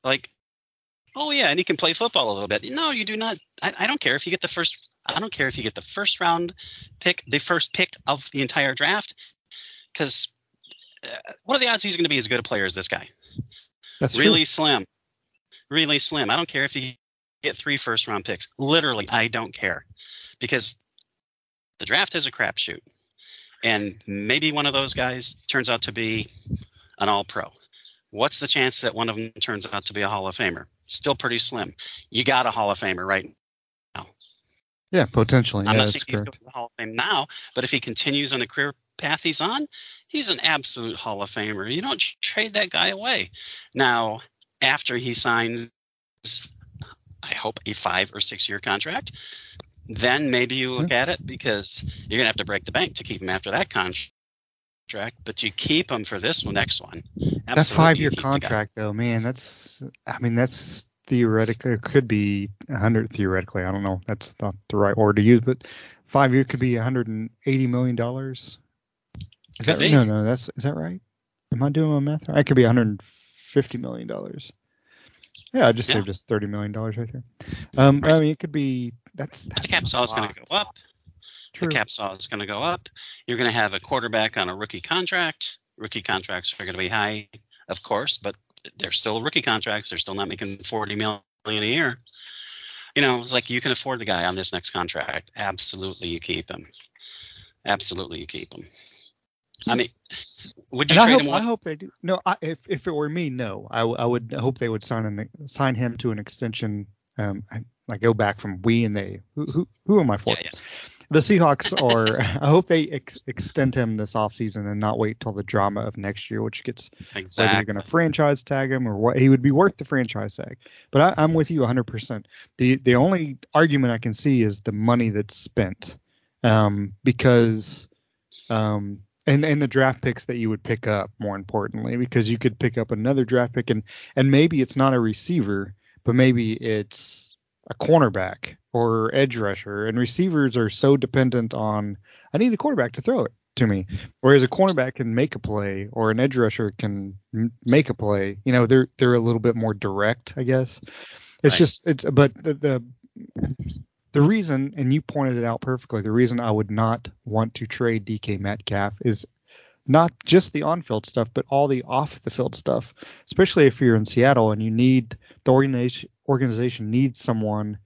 [0.04, 0.30] Like,
[1.16, 2.70] oh yeah, and he can play football a little bit.
[2.70, 3.38] No, you do not.
[3.62, 4.78] I, I don't care if you get the first.
[5.06, 6.54] I don't care if you get the first round
[7.00, 9.16] pick, the first pick of the entire draft,
[9.94, 10.28] because
[11.04, 11.08] Uh,
[11.44, 13.08] what are the odds he's going to be as good a player as this guy?
[14.00, 14.86] That's really slim.
[15.70, 16.30] Really slim.
[16.30, 16.94] I don't care if you
[17.42, 18.48] get three first round picks.
[18.58, 19.86] Literally, I don't care
[20.40, 20.76] because
[21.80, 22.80] the draft is a crapshoot.
[23.64, 26.28] And maybe one of those guys turns out to be
[27.00, 27.52] an all pro.
[28.12, 30.66] What's the chance that one of them turns out to be a Hall of Famer?
[30.86, 31.74] Still pretty slim.
[32.10, 33.34] You got a Hall of Famer right
[33.96, 34.06] now.
[34.92, 35.66] Yeah, potentially.
[35.66, 36.26] I'm yeah, not saying he's correct.
[36.26, 39.24] going to the Hall of Fame now, but if he continues on the career path
[39.24, 39.68] he's on,
[40.08, 41.74] he's an absolute Hall of Famer.
[41.74, 43.32] You don't trade that guy away.
[43.74, 44.22] Now,
[44.62, 45.70] after he signs,
[47.22, 49.12] I hope a five or six year contract,
[49.88, 50.94] then maybe you look hmm.
[50.94, 53.70] at it because you're gonna have to break the bank to keep him after that
[53.70, 54.12] contract.
[55.24, 57.04] But you keep him for this one, next one.
[57.48, 58.32] That five year keep the guy.
[58.32, 63.64] contract though, man, that's I mean that's theoretically it could be hundred theoretically.
[63.64, 64.02] I don't know.
[64.08, 65.64] That's not the right word to use, but
[66.06, 68.58] five year could be hundred and eighty million dollars.
[69.60, 69.92] Is Could that be.
[69.92, 71.02] no no that's is that right?
[71.52, 72.40] Am I doing my math right?
[72.40, 74.52] It could be hundred and fifty million dollars.
[75.54, 75.96] Yeah, I just Yeah.
[75.96, 77.24] saved us thirty million dollars right there.
[77.78, 80.56] Um, I mean, it could be that's, that's The cap saw is going to go
[80.56, 80.76] up.
[81.54, 81.68] True.
[81.68, 82.90] The cap saw is going to go up.
[83.28, 85.60] You're going to have a quarterback on a rookie contract.
[85.78, 87.30] Rookie contracts are going to be high,
[87.68, 88.36] of course, but
[88.78, 89.90] they're still rookie contracts.
[89.90, 92.00] They're still not making 40 million a year.
[92.96, 95.32] You know, it's like you can afford the guy on this next contract.
[95.36, 96.68] Absolutely, you keep him.
[97.66, 98.64] Absolutely, you keep him.
[99.68, 99.90] I mean,
[100.72, 101.34] would you And I hope, him?
[101.34, 101.90] I hope they do.
[102.02, 103.68] No, I, if if it were me, no.
[103.70, 106.88] I, I would hope they would sign an sign him to an extension.
[107.18, 109.22] Um, I, I go back from we and they.
[109.36, 110.32] Who who, who am I for?
[110.32, 110.60] Yeah, yeah.
[111.14, 112.20] The Seahawks are.
[112.44, 115.96] I hope they ex- extend him this offseason and not wait till the drama of
[115.96, 119.20] next year, which gets whether you're going to franchise tag him or what.
[119.20, 120.58] He would be worth the franchise tag.
[120.92, 122.26] But I, I'm with you 100%.
[122.58, 125.98] The the only argument I can see is the money that's spent,
[126.44, 127.88] um, because,
[128.50, 132.38] um, and and the draft picks that you would pick up more importantly because you
[132.38, 133.84] could pick up another draft pick and
[134.16, 137.38] and maybe it's not a receiver but maybe it's
[137.70, 141.98] a cornerback or edge rusher and receivers are so dependent on
[142.34, 143.86] I need a quarterback to throw it to me
[144.22, 147.94] whereas a cornerback can make a play or an edge rusher can m- make a
[147.94, 150.82] play you know they're they're a little bit more direct I guess
[151.44, 151.58] it's Right.
[151.58, 152.84] just it's but the, the
[154.14, 157.66] the reason, and you pointed it out perfectly, the reason I would not want to
[157.66, 159.26] trade DK Metcalf is
[159.86, 162.94] not just the on-field stuff, but all the off-the-field stuff.
[163.26, 167.78] Especially if you're in Seattle and you need the organization needs someone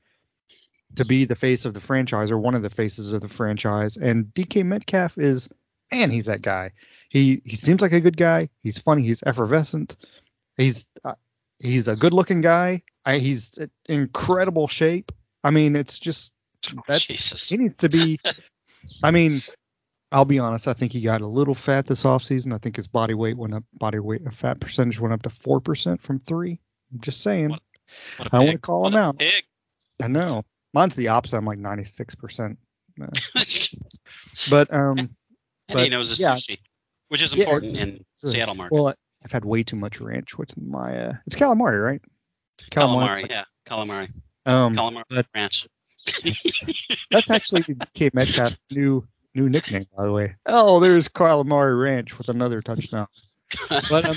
[0.95, 3.97] to be the face of the franchise or one of the faces of the franchise.
[3.97, 5.49] And DK Metcalf is,
[5.91, 6.71] man, he's that guy.
[7.09, 8.49] He he seems like a good guy.
[8.63, 9.03] He's funny.
[9.03, 9.95] He's effervescent.
[10.57, 11.13] He's uh,
[11.57, 12.83] he's a good-looking guy.
[13.05, 15.13] I, he's in incredible shape.
[15.47, 16.33] I mean, it's just
[16.87, 17.47] that Jesus.
[17.49, 18.19] he needs to be.
[19.03, 19.41] I mean,
[20.11, 20.67] I'll be honest.
[20.67, 22.53] I think he got a little fat this offseason.
[22.53, 23.63] I think his body weight went up.
[23.73, 26.59] Body weight, a fat percentage went up to four percent from three.
[26.93, 27.49] I'm just saying.
[27.51, 27.61] What
[28.17, 29.17] What I wanna call What him out.
[29.19, 29.43] pig.
[30.01, 30.43] I know.
[30.73, 31.37] Mine's the opposite.
[31.37, 32.57] I'm like 96 percent.
[34.49, 35.09] But um,
[35.69, 36.35] and he knows his yeah.
[36.35, 36.57] sushi,
[37.09, 38.75] which is Yeah, important it's- in a- Seattle market.
[38.75, 38.93] well,
[39.23, 40.97] I've had way too much ranch with my.
[41.07, 42.01] Uh, it's calamari, right?
[42.71, 44.11] calamari, yeah, calamari,
[44.47, 45.67] Um, calamari but- ranch.
[47.11, 50.35] That's actually DK Metcalf's new new nickname, by the way.
[50.45, 53.07] Oh, there's Calamari Ranch with another touchdown.
[53.89, 54.15] But um,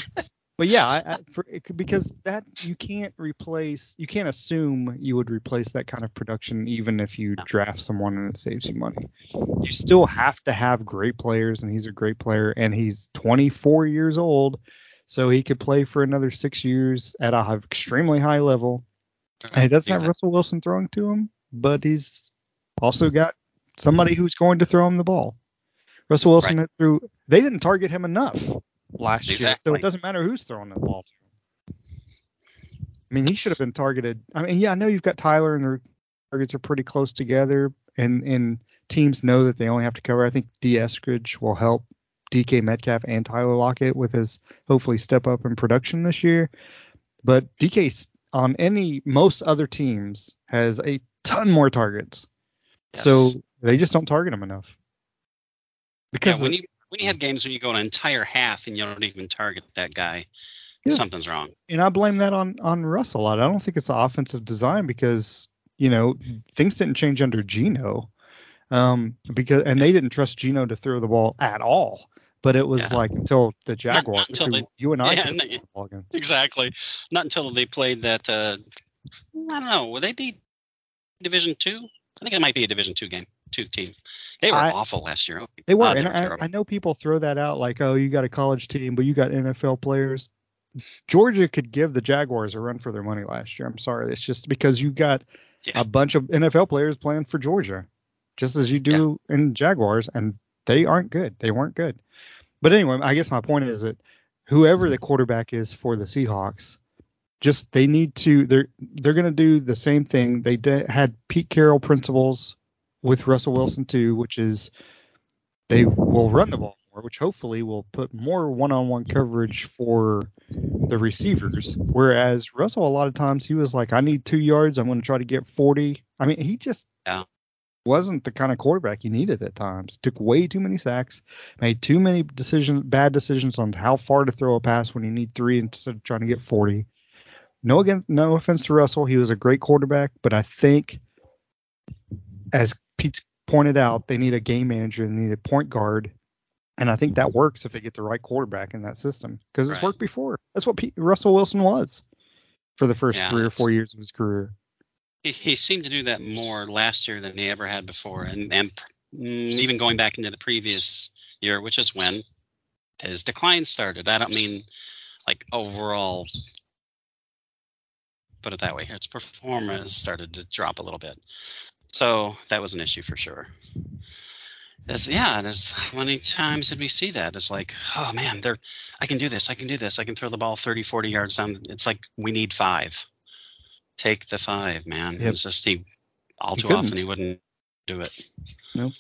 [0.58, 4.96] but yeah, I, I, for, it could, because that you can't replace, you can't assume
[5.00, 7.44] you would replace that kind of production even if you No.
[7.44, 9.08] draft someone and it saves you money.
[9.34, 13.86] You still have to have great players, and he's a great player, and he's 24
[13.86, 14.60] years old,
[15.06, 18.84] so he could play for another six years at a high, extremely high level.
[19.52, 22.30] And he doesn't have Russell Wilson throwing to him, but he's
[22.82, 23.34] also got
[23.78, 25.36] somebody who's going to throw him the ball.
[26.08, 26.68] Russell Wilson Right.
[26.78, 27.00] threw.
[27.28, 28.36] They didn't target him enough
[28.92, 31.04] last year, so it doesn't matter who's throwing the ball.
[31.04, 31.76] to him.
[33.10, 34.20] I mean, he should have been targeted.
[34.34, 35.80] I mean, yeah, I know you've got Tyler, and their
[36.30, 40.24] targets are pretty close together, and and teams know that they only have to cover.
[40.24, 40.74] I think D.
[40.74, 41.84] Eskridge will help
[42.32, 44.38] DK Metcalf and Tyler Lockett with his
[44.68, 46.50] hopefully step up in production this year.
[47.24, 52.26] But DK on any most other teams has a ton more targets.
[52.94, 53.30] So
[53.62, 54.66] they just don't target him enough.
[54.68, 54.76] Yeah,
[56.12, 58.84] Because when you when you have games when you go an entire half and you
[58.84, 60.26] don't even target that guy,
[60.84, 60.94] Yeah.
[60.94, 61.50] something's wrong.
[61.68, 63.38] and I blame that on on Russ a lot.
[63.38, 65.46] I don't think it's the offensive design because
[65.78, 66.16] you know
[66.54, 68.10] things didn't change under Geno,
[68.72, 72.10] um, because and they didn't trust Geno to throw the ball at all.
[72.42, 72.96] But it was Yeah.
[72.96, 75.84] like until the Jaguars, until who they- you and I yeah, and they- the ball
[75.84, 76.14] against.
[76.14, 76.72] Exactly.
[77.10, 78.28] Not until they played that.
[78.28, 78.56] Uh,
[79.50, 79.86] I don't know.
[79.88, 80.38] Would they be
[81.22, 81.86] Division Two?
[82.20, 83.92] I think it might be a Division Two game, two team.
[84.40, 85.44] They were I- awful last year.
[85.66, 86.36] They were, Uh, and I.
[86.40, 89.12] I know people throw that out like, oh, you got a college team, but you
[89.14, 90.28] got NFL players.
[91.08, 93.66] Georgia could give the Jaguars a run for their money last year.
[93.68, 95.22] I'm sorry, it's just because you got
[95.64, 95.80] Yeah.
[95.80, 97.86] a bunch of NFL players playing for Georgia,
[98.36, 100.38] just as you do in Jaguars, and
[100.70, 101.34] they aren't good.
[101.40, 101.98] They weren't good.
[102.62, 104.00] But anyway, I guess my point is that
[104.46, 106.78] whoever the quarterback is for the Seahawks,
[107.40, 111.16] just they need to they're they're going to do the same thing they did, had
[111.26, 112.56] Pete Carroll principles
[113.02, 114.70] with Russell Wilson too, which is
[115.68, 120.22] they will run the ball more, which hopefully will put more one-on-one coverage for
[120.88, 121.78] the receivers.
[121.92, 125.00] Whereas Russell, a lot of times he was like, I need two yards, I'm going
[125.00, 126.00] to try to get 40.
[126.20, 127.24] I mean, he just Yeah.
[127.90, 129.98] Wasn't the kind of quarterback you needed at times.
[130.00, 131.22] Took way too many sacks,
[131.60, 135.10] made too many decisions, bad decisions on how far to throw a pass when you
[135.10, 136.86] need three instead of trying to get 40.
[137.64, 141.00] No again, no offense to Russell, he was a great quarterback, but I think,
[142.52, 146.12] as Pete's pointed out, they need a game manager, they need a point guard,
[146.78, 149.68] and I think that works if they get the right quarterback in that system because
[149.68, 150.38] it's worked before.
[150.54, 152.04] That's what Pete, Russell Wilson was
[152.76, 154.54] for the first Yeah, three or four years of his career.
[155.22, 158.52] He, he seemed to do that more last year than he ever had before, and
[158.52, 158.70] and
[159.14, 161.10] mm, even going back into the previous
[161.40, 162.22] year, which is when
[163.02, 164.08] his decline started.
[164.08, 164.62] I don't mean
[165.26, 166.26] like overall.
[168.42, 168.86] Put it that way.
[168.86, 171.20] His performance started to drop a little bit,
[171.92, 173.46] so that was an issue for sure.
[174.88, 177.36] It's, yeah, there's how many times did we see that?
[177.36, 178.56] It's like, oh man, they're
[179.00, 181.10] I can do this, I can do this, I can throw the ball 30, 40
[181.10, 181.60] yards down.
[181.68, 183.06] It's like we need five.
[184.00, 185.20] Take the five, man.
[185.20, 185.32] Yep.
[185.34, 185.84] It's just he
[186.40, 187.38] all He too often he wouldn't
[187.86, 188.12] do it.
[188.74, 188.94] Nope.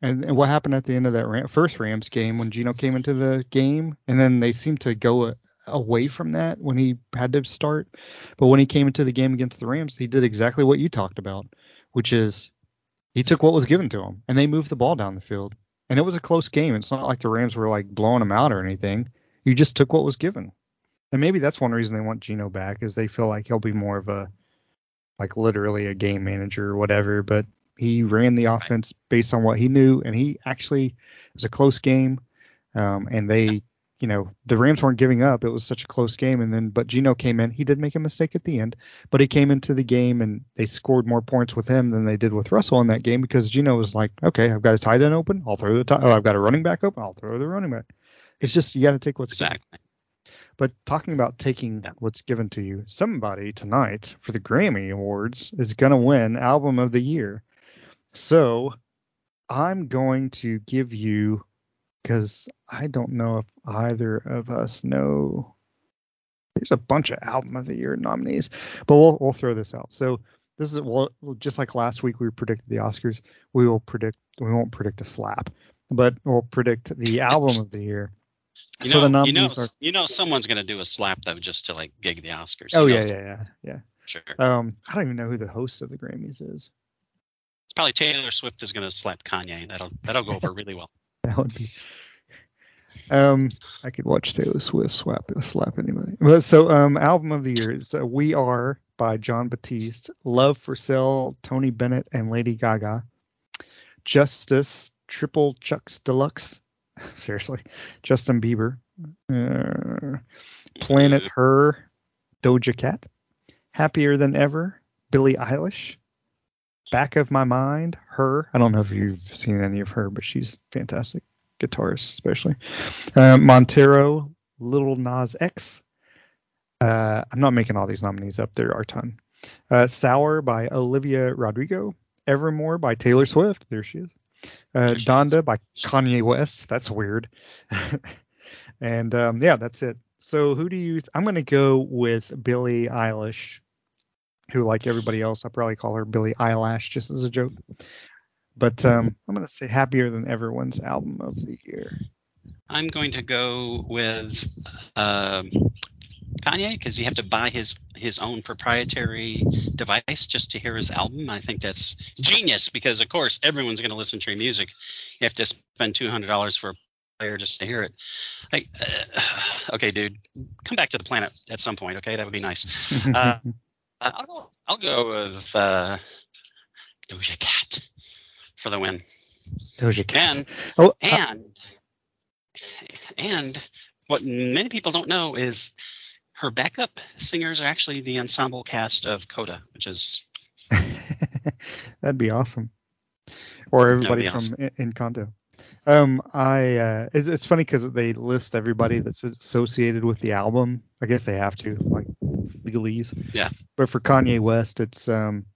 [0.00, 2.72] And, and what happened at the end of that Ram, first Rams game when Geno
[2.72, 5.34] came into the game, and then they seemed to go a,
[5.66, 7.88] away from that when he had to start.
[8.36, 10.88] But when he came into the game against the Rams, he did exactly what you
[10.88, 11.46] talked about,
[11.90, 12.52] which is
[13.14, 15.56] he took what was given to him and they moved the ball down the field.
[15.90, 16.76] And it was a close game.
[16.76, 19.08] It's not like the Rams were like blowing him out or anything.
[19.42, 20.52] You just took what was given.
[21.12, 23.72] And maybe that's one reason they want Geno back is they feel like he'll be
[23.72, 24.30] more of a
[25.18, 27.22] like literally a game manager or whatever.
[27.22, 27.46] But
[27.78, 31.48] he ran the offense based on what he knew, and he actually it was a
[31.48, 32.20] close game.
[32.74, 33.62] Um, and they,
[34.00, 35.44] you know, the Rams weren't giving up.
[35.44, 37.50] It was such a close game, and then but Geno came in.
[37.50, 38.76] He did make a mistake at the end,
[39.10, 42.16] but he came into the game and they scored more points with him than they
[42.16, 45.02] did with Russell in that game because Geno was like, okay, I've got a tight
[45.02, 46.00] end open, I'll throw the tight.
[46.02, 47.86] Oh, I've got a running back open, I'll throw the running back.
[48.40, 49.32] It's just you got to take what's.
[49.32, 49.78] Exactly.
[50.58, 51.92] But talking about taking Yeah.
[51.98, 56.78] what's given to you, somebody tonight for the Grammy Awards is going to win Album
[56.78, 57.42] of the Year.
[58.14, 58.72] So
[59.48, 61.44] I'm going to give you,
[62.02, 65.54] because I don't know if either of us know.
[66.54, 68.48] There's a bunch of Album of the Year nominees,
[68.86, 69.92] but we'll we'll throw this out.
[69.92, 70.20] So
[70.56, 73.20] this is well, just like last week we predicted the Oscars.
[73.52, 74.16] We will predict.
[74.40, 75.50] We won't predict a slap,
[75.90, 78.10] but we'll predict the Album of the Year.
[78.82, 79.68] You so know, the you know, nominees are.
[79.80, 82.70] you know, someone's gonna do a slap though, just to like gig the Oscars.
[82.74, 83.78] Oh yeah, know, yeah, yeah, yeah.
[84.04, 84.22] Sure.
[84.38, 86.70] Um, I don't even know who the host of the Grammys is.
[87.64, 89.68] It's probably Taylor Swift is gonna slap Kanye.
[89.68, 90.90] That'll that'll go over really well.
[91.24, 91.68] That would be.
[93.10, 93.48] Um,
[93.82, 96.16] I could watch Taylor Swift slap slap anybody.
[96.20, 100.56] But so, um, album of the year is uh, "We Are" by Jon Batiste, "Love
[100.58, 103.04] for Sale" Tony Bennett and Lady Gaga,
[104.04, 106.60] "Justice" Triple Chucks Deluxe,
[107.16, 107.60] seriously,
[108.02, 108.78] Justin Bieber,
[109.32, 110.18] uh,
[110.80, 111.90] "Planet Her"
[112.42, 113.06] Doja Cat,
[113.72, 114.80] "Happier Than Ever"
[115.10, 115.96] Billie Eilish,
[116.90, 118.48] Back of My Mind, her.
[118.52, 121.22] I don't know if you've seen any of her, but she's fantastic
[121.60, 122.56] guitarist, especially.
[123.14, 125.82] Uh, Montero, Lil Nas X.
[126.80, 128.54] Uh, I'm not making all these nominees up.
[128.54, 129.18] There are a ton.
[129.70, 131.94] Uh, Sour by Olivia Rodrigo.
[132.26, 133.64] Evermore by Taylor Swift.
[133.70, 134.10] There she is.
[134.76, 136.68] Uh, Donda by Kanye West.
[136.68, 137.28] That's weird.
[138.80, 139.96] and um, yeah, that's it.
[140.18, 141.00] So who do you?
[141.14, 143.60] I'm gonna go with Billie Eilish
[144.52, 147.52] who, like everybody else, I probably call her Billie Eyelash just as a joke.
[148.56, 151.98] But um, I'm gonna say "Happier Than Everyone's" album of the year.
[152.68, 154.46] I'm going to go with
[154.96, 155.50] um,
[156.42, 159.42] Kanye because you have to buy his his own proprietary
[159.74, 161.30] device just to hear his album.
[161.30, 164.68] I think that's genius because of course everyone's going to listen to your music.
[165.20, 166.74] You have to spend two hundred dollars for a
[167.18, 167.94] player just to hear it.
[168.52, 169.20] Like, uh,
[169.74, 170.16] okay, dude,
[170.64, 171.98] come back to the planet at some point.
[171.98, 172.66] Okay, that would be nice.
[173.06, 173.38] Uh,
[174.00, 174.50] I'll go.
[174.68, 175.98] I'll go with uh,
[177.08, 177.80] Doja Cat
[178.56, 179.00] for the win.
[179.78, 180.36] Doja Cat.
[180.36, 181.44] And oh, and
[183.16, 183.68] and
[184.06, 185.72] what many people don't know is
[186.36, 190.22] her backup singers are actually the ensemble cast of Coda, which is
[192.00, 192.70] that'd be awesome.
[193.72, 194.56] Or everybody from awesome.
[194.78, 195.32] Encanto.
[195.86, 200.82] Um, I uh, it's, it's funny because they list everybody that's associated with the album.
[201.02, 202.06] I guess they have to, like
[202.64, 203.12] legalese.
[203.32, 203.48] Yeah.
[203.76, 205.46] But for Kanye West, it's um,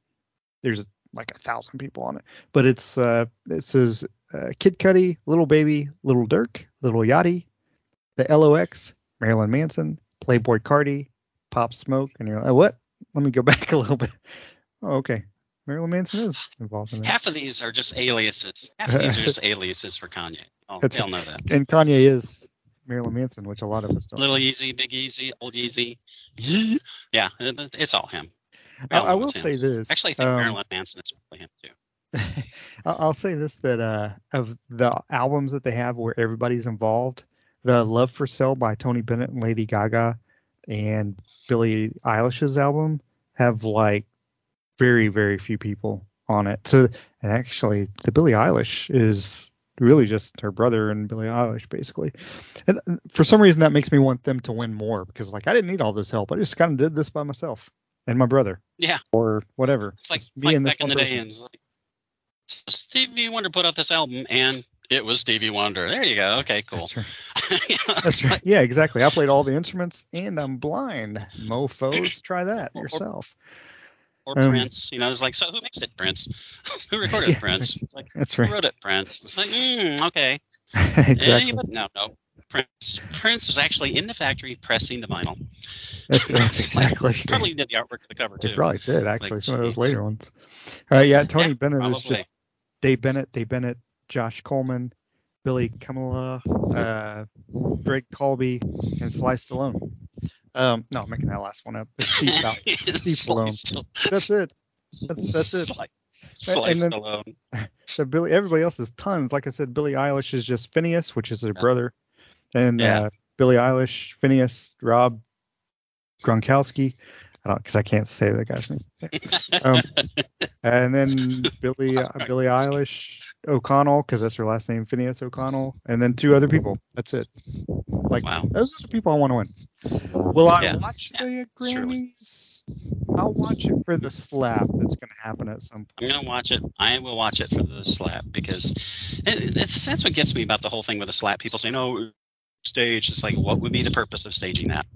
[0.63, 5.19] there's like a thousand people on it, but it's uh, it says uh, Kid Cudi,
[5.27, 7.45] Lil Baby, Lil Durk, Lil Yachty,
[8.17, 9.99] the LOX, Marilyn Manson,
[10.39, 11.09] Playboi Carti,
[11.51, 12.79] Pop Smoke, and you're like, oh, what?
[13.15, 14.11] Let me go back a little bit.
[14.83, 15.25] Oh, okay.
[15.67, 17.09] Marilyn Manson is involved in that.
[17.09, 18.71] Half of these are just aliases.
[18.79, 20.39] Half of these are just aliases for Kanye.
[20.69, 21.51] Oh, That's we all know that.
[21.51, 22.47] And Kanye is
[22.87, 24.21] Marilyn Manson, which a lot of us don't.
[24.21, 25.99] Little Easy, Big Easy, Old Easy.
[27.13, 28.29] Yeah, it's all him.
[28.91, 29.91] I, I will say this.
[29.91, 32.43] Actually, I think um, Marilyn Manson is probably him too.
[32.87, 37.25] I'll I'll say this that uh, of the albums that they have where everybody's involved,
[37.65, 40.19] the Love for Sale by Tony Bennett and Lady Gaga,
[40.69, 43.01] and Billie Eilish's album
[43.35, 44.05] have like
[44.79, 46.61] very very few people on it.
[46.67, 46.89] So
[47.23, 52.13] and actually, the Billie Eilish is really just her brother and Billie Eilish basically.
[52.67, 52.81] And
[53.11, 55.71] for some reason, that makes me want them to win more because like I didn't
[55.71, 56.33] need all this help.
[56.33, 57.71] I just kind of did this by myself
[58.07, 59.95] and my brother Yeah, or whatever.
[59.99, 61.19] it's like, me like and back in the day, person.
[61.19, 61.61] and it's like
[62.47, 65.89] so Stevie Wonder put out this album, and it was Stevie Wonder.
[65.89, 66.39] There you go.
[66.41, 66.89] Okay, cool.
[66.89, 67.69] That's right.
[67.71, 68.41] You know, That's right.
[68.45, 69.05] Yeah, exactly.
[69.05, 71.25] I played all the instruments and I'm blind.
[71.39, 73.35] Mofos, try that Or- yourself.
[74.27, 76.29] Or Um, Prince, you know, it's like, so who mixed it, Prince?
[76.91, 77.77] who recorded Yeah, Prince?
[77.77, 79.21] It's like, That's who wrote it, Prince?
[79.25, 80.41] It's like, mm, okay.
[80.75, 81.53] Eh, exactly.
[81.53, 82.17] but no, no.
[82.49, 85.39] Prince Prince was actually in the factory pressing the vinyl.
[86.09, 87.15] That's, that's exactly.
[87.27, 88.49] Probably did the artwork of the cover too.
[88.49, 89.31] It probably did actually.
[89.31, 90.31] like, some of those later ones.
[90.91, 92.29] Uh, yeah, Tony Yeah, Bennett is just
[92.83, 93.79] Dave Bennett, Dave Bennett,
[94.11, 94.93] Josh Coleman,
[95.45, 96.43] Billy Kamala,
[96.75, 97.25] uh,
[97.85, 98.61] Greg Colby,
[99.01, 99.93] and Sly Stallone.
[100.55, 101.89] Um, no, I'm making that last one up.
[101.99, 103.85] It's Steve, Steve Stallone.
[104.11, 104.53] That's it.
[105.09, 105.67] That's that's it.
[106.43, 107.37] Slice, And then- Stallone.
[107.87, 109.33] So Billy, everybody else is tons.
[109.33, 111.61] Like I said, Billie Eilish is just Finneas, which is her Yeah.
[111.61, 111.93] brother,
[112.55, 113.01] and Yeah.
[113.01, 115.21] uh, Billie Eilish, Finneas, Rob
[116.23, 116.95] Gronkowski.
[117.45, 118.85] I don't because I can't say the guy's name.
[119.65, 119.81] Um,
[120.63, 126.01] and then Billy uh, Billie Eilish O'Connell because that's her last name, Finneas O'Connell, and
[126.03, 126.79] then two other people.
[126.95, 127.29] That's it.
[128.11, 128.49] Like Wow.
[128.53, 129.49] those are the people I want to win.
[130.35, 130.77] Will I Yeah.
[130.77, 131.97] watch Yeah, the surely.
[131.97, 132.63] Grammys?
[133.17, 136.11] I'll watch it for the slap that's going to happen at some point.
[136.13, 136.63] I'm gonna watch it.
[136.79, 140.63] I will watch it for the slap because it, it's, that's what gets me about
[140.63, 141.39] the whole thing with the slap.
[141.41, 142.11] People say, "No,
[142.65, 144.87] stage." It's like, what would be the purpose of staging that?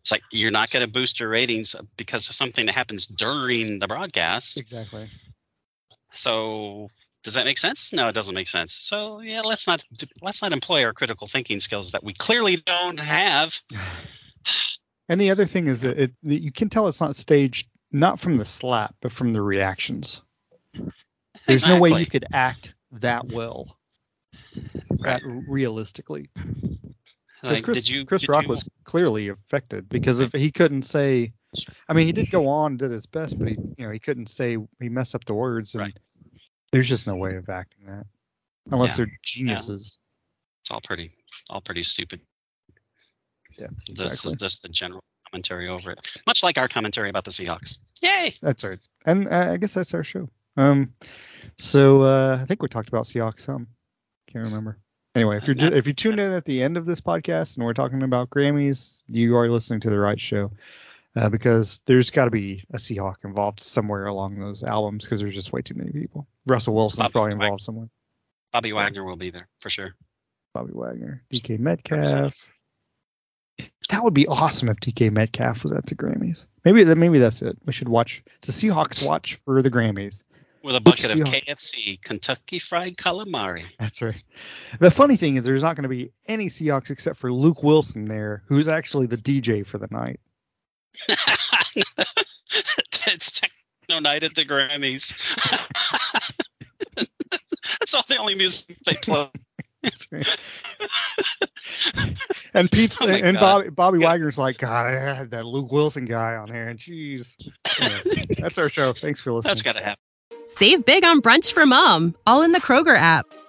[0.00, 3.78] It's like you're not going to boost your ratings because of something that happens during
[3.78, 4.58] the broadcast.
[4.58, 5.06] Exactly.
[6.14, 6.88] So
[7.24, 7.92] does that make sense?
[7.92, 8.72] No, it doesn't make sense.
[8.72, 9.84] So yeah, let's not
[10.22, 13.58] let's not employ our critical thinking skills that we clearly don't have.
[15.10, 18.20] And the other thing is that it that you can tell it's not staged not
[18.20, 20.20] from the slap, but from the reactions.
[21.46, 23.74] There's no way you could act that well,
[24.54, 25.02] Right.
[25.02, 26.28] that realistically.
[27.42, 30.82] Like, Chris, did you Chris did Rock you- was clearly affected because if he couldn't
[30.82, 31.32] say,
[31.88, 34.28] I mean, he did go on, did his best, but he, you know, he couldn't
[34.28, 35.96] say he messed up the words, and Right.
[36.72, 38.06] There's just no way of acting that
[38.70, 38.96] unless Yeah.
[39.06, 39.98] they're geniuses.
[40.62, 41.10] It's all pretty
[41.50, 42.20] all pretty stupid.
[43.58, 44.32] Yeah, This exactly.
[44.32, 46.00] is just the general commentary over it.
[46.26, 47.78] Much like our commentary about the Seahawks.
[48.02, 48.34] Yay!
[48.40, 48.78] That's right.
[49.04, 50.28] And uh, I guess that's our show.
[50.56, 50.92] Um,
[51.58, 53.66] so uh, I think we talked about Seahawks some.
[54.30, 54.78] Can't remember.
[55.14, 57.64] Anyway, if you're ju- if you tuned in at the end of this podcast and
[57.64, 60.52] we're talking about Grammys, you are listening to the right show.
[61.18, 65.34] Uh, because there's got to be a Seahawk involved somewhere along those albums because there's
[65.34, 66.28] just way too many people.
[66.46, 67.44] Russell Wilson's Bobby probably Wagner.
[67.46, 67.88] involved somewhere.
[68.52, 69.96] Bobby Wagner will be there for sure.
[70.54, 72.34] Bobby Wagner, DK Metcalf.
[73.88, 76.46] That would be awesome if DK Metcalf was at the Grammys.
[76.64, 77.58] Maybe that maybe that's it.
[77.64, 78.22] We should watch.
[78.36, 80.22] It's a Seahawks watch for the Grammys.
[80.62, 81.44] With a bucket of Seahawk?
[81.46, 83.64] KFC, Kentucky Fried Calamari.
[83.80, 84.22] That's right.
[84.78, 88.06] The funny thing is, there's not going to be any Seahawks except for Luke Willson
[88.06, 90.20] there, who's actually the DJ for the night.
[93.06, 95.12] it's techno night at the Grammys.
[97.80, 99.28] That's all the only music they play.
[102.54, 103.40] And Pete's Oh and God.
[103.40, 104.06] Bobby, Bobby Yeah.
[104.06, 107.28] Wagner's like, God, I had that Luke Willson guy on there, and jeez.
[107.80, 108.92] Anyway, that's our show.
[108.92, 109.50] Thanks for listening.
[109.50, 110.02] That's got to happen.
[110.46, 113.26] Save big on brunch for mom, all in the Kroger app.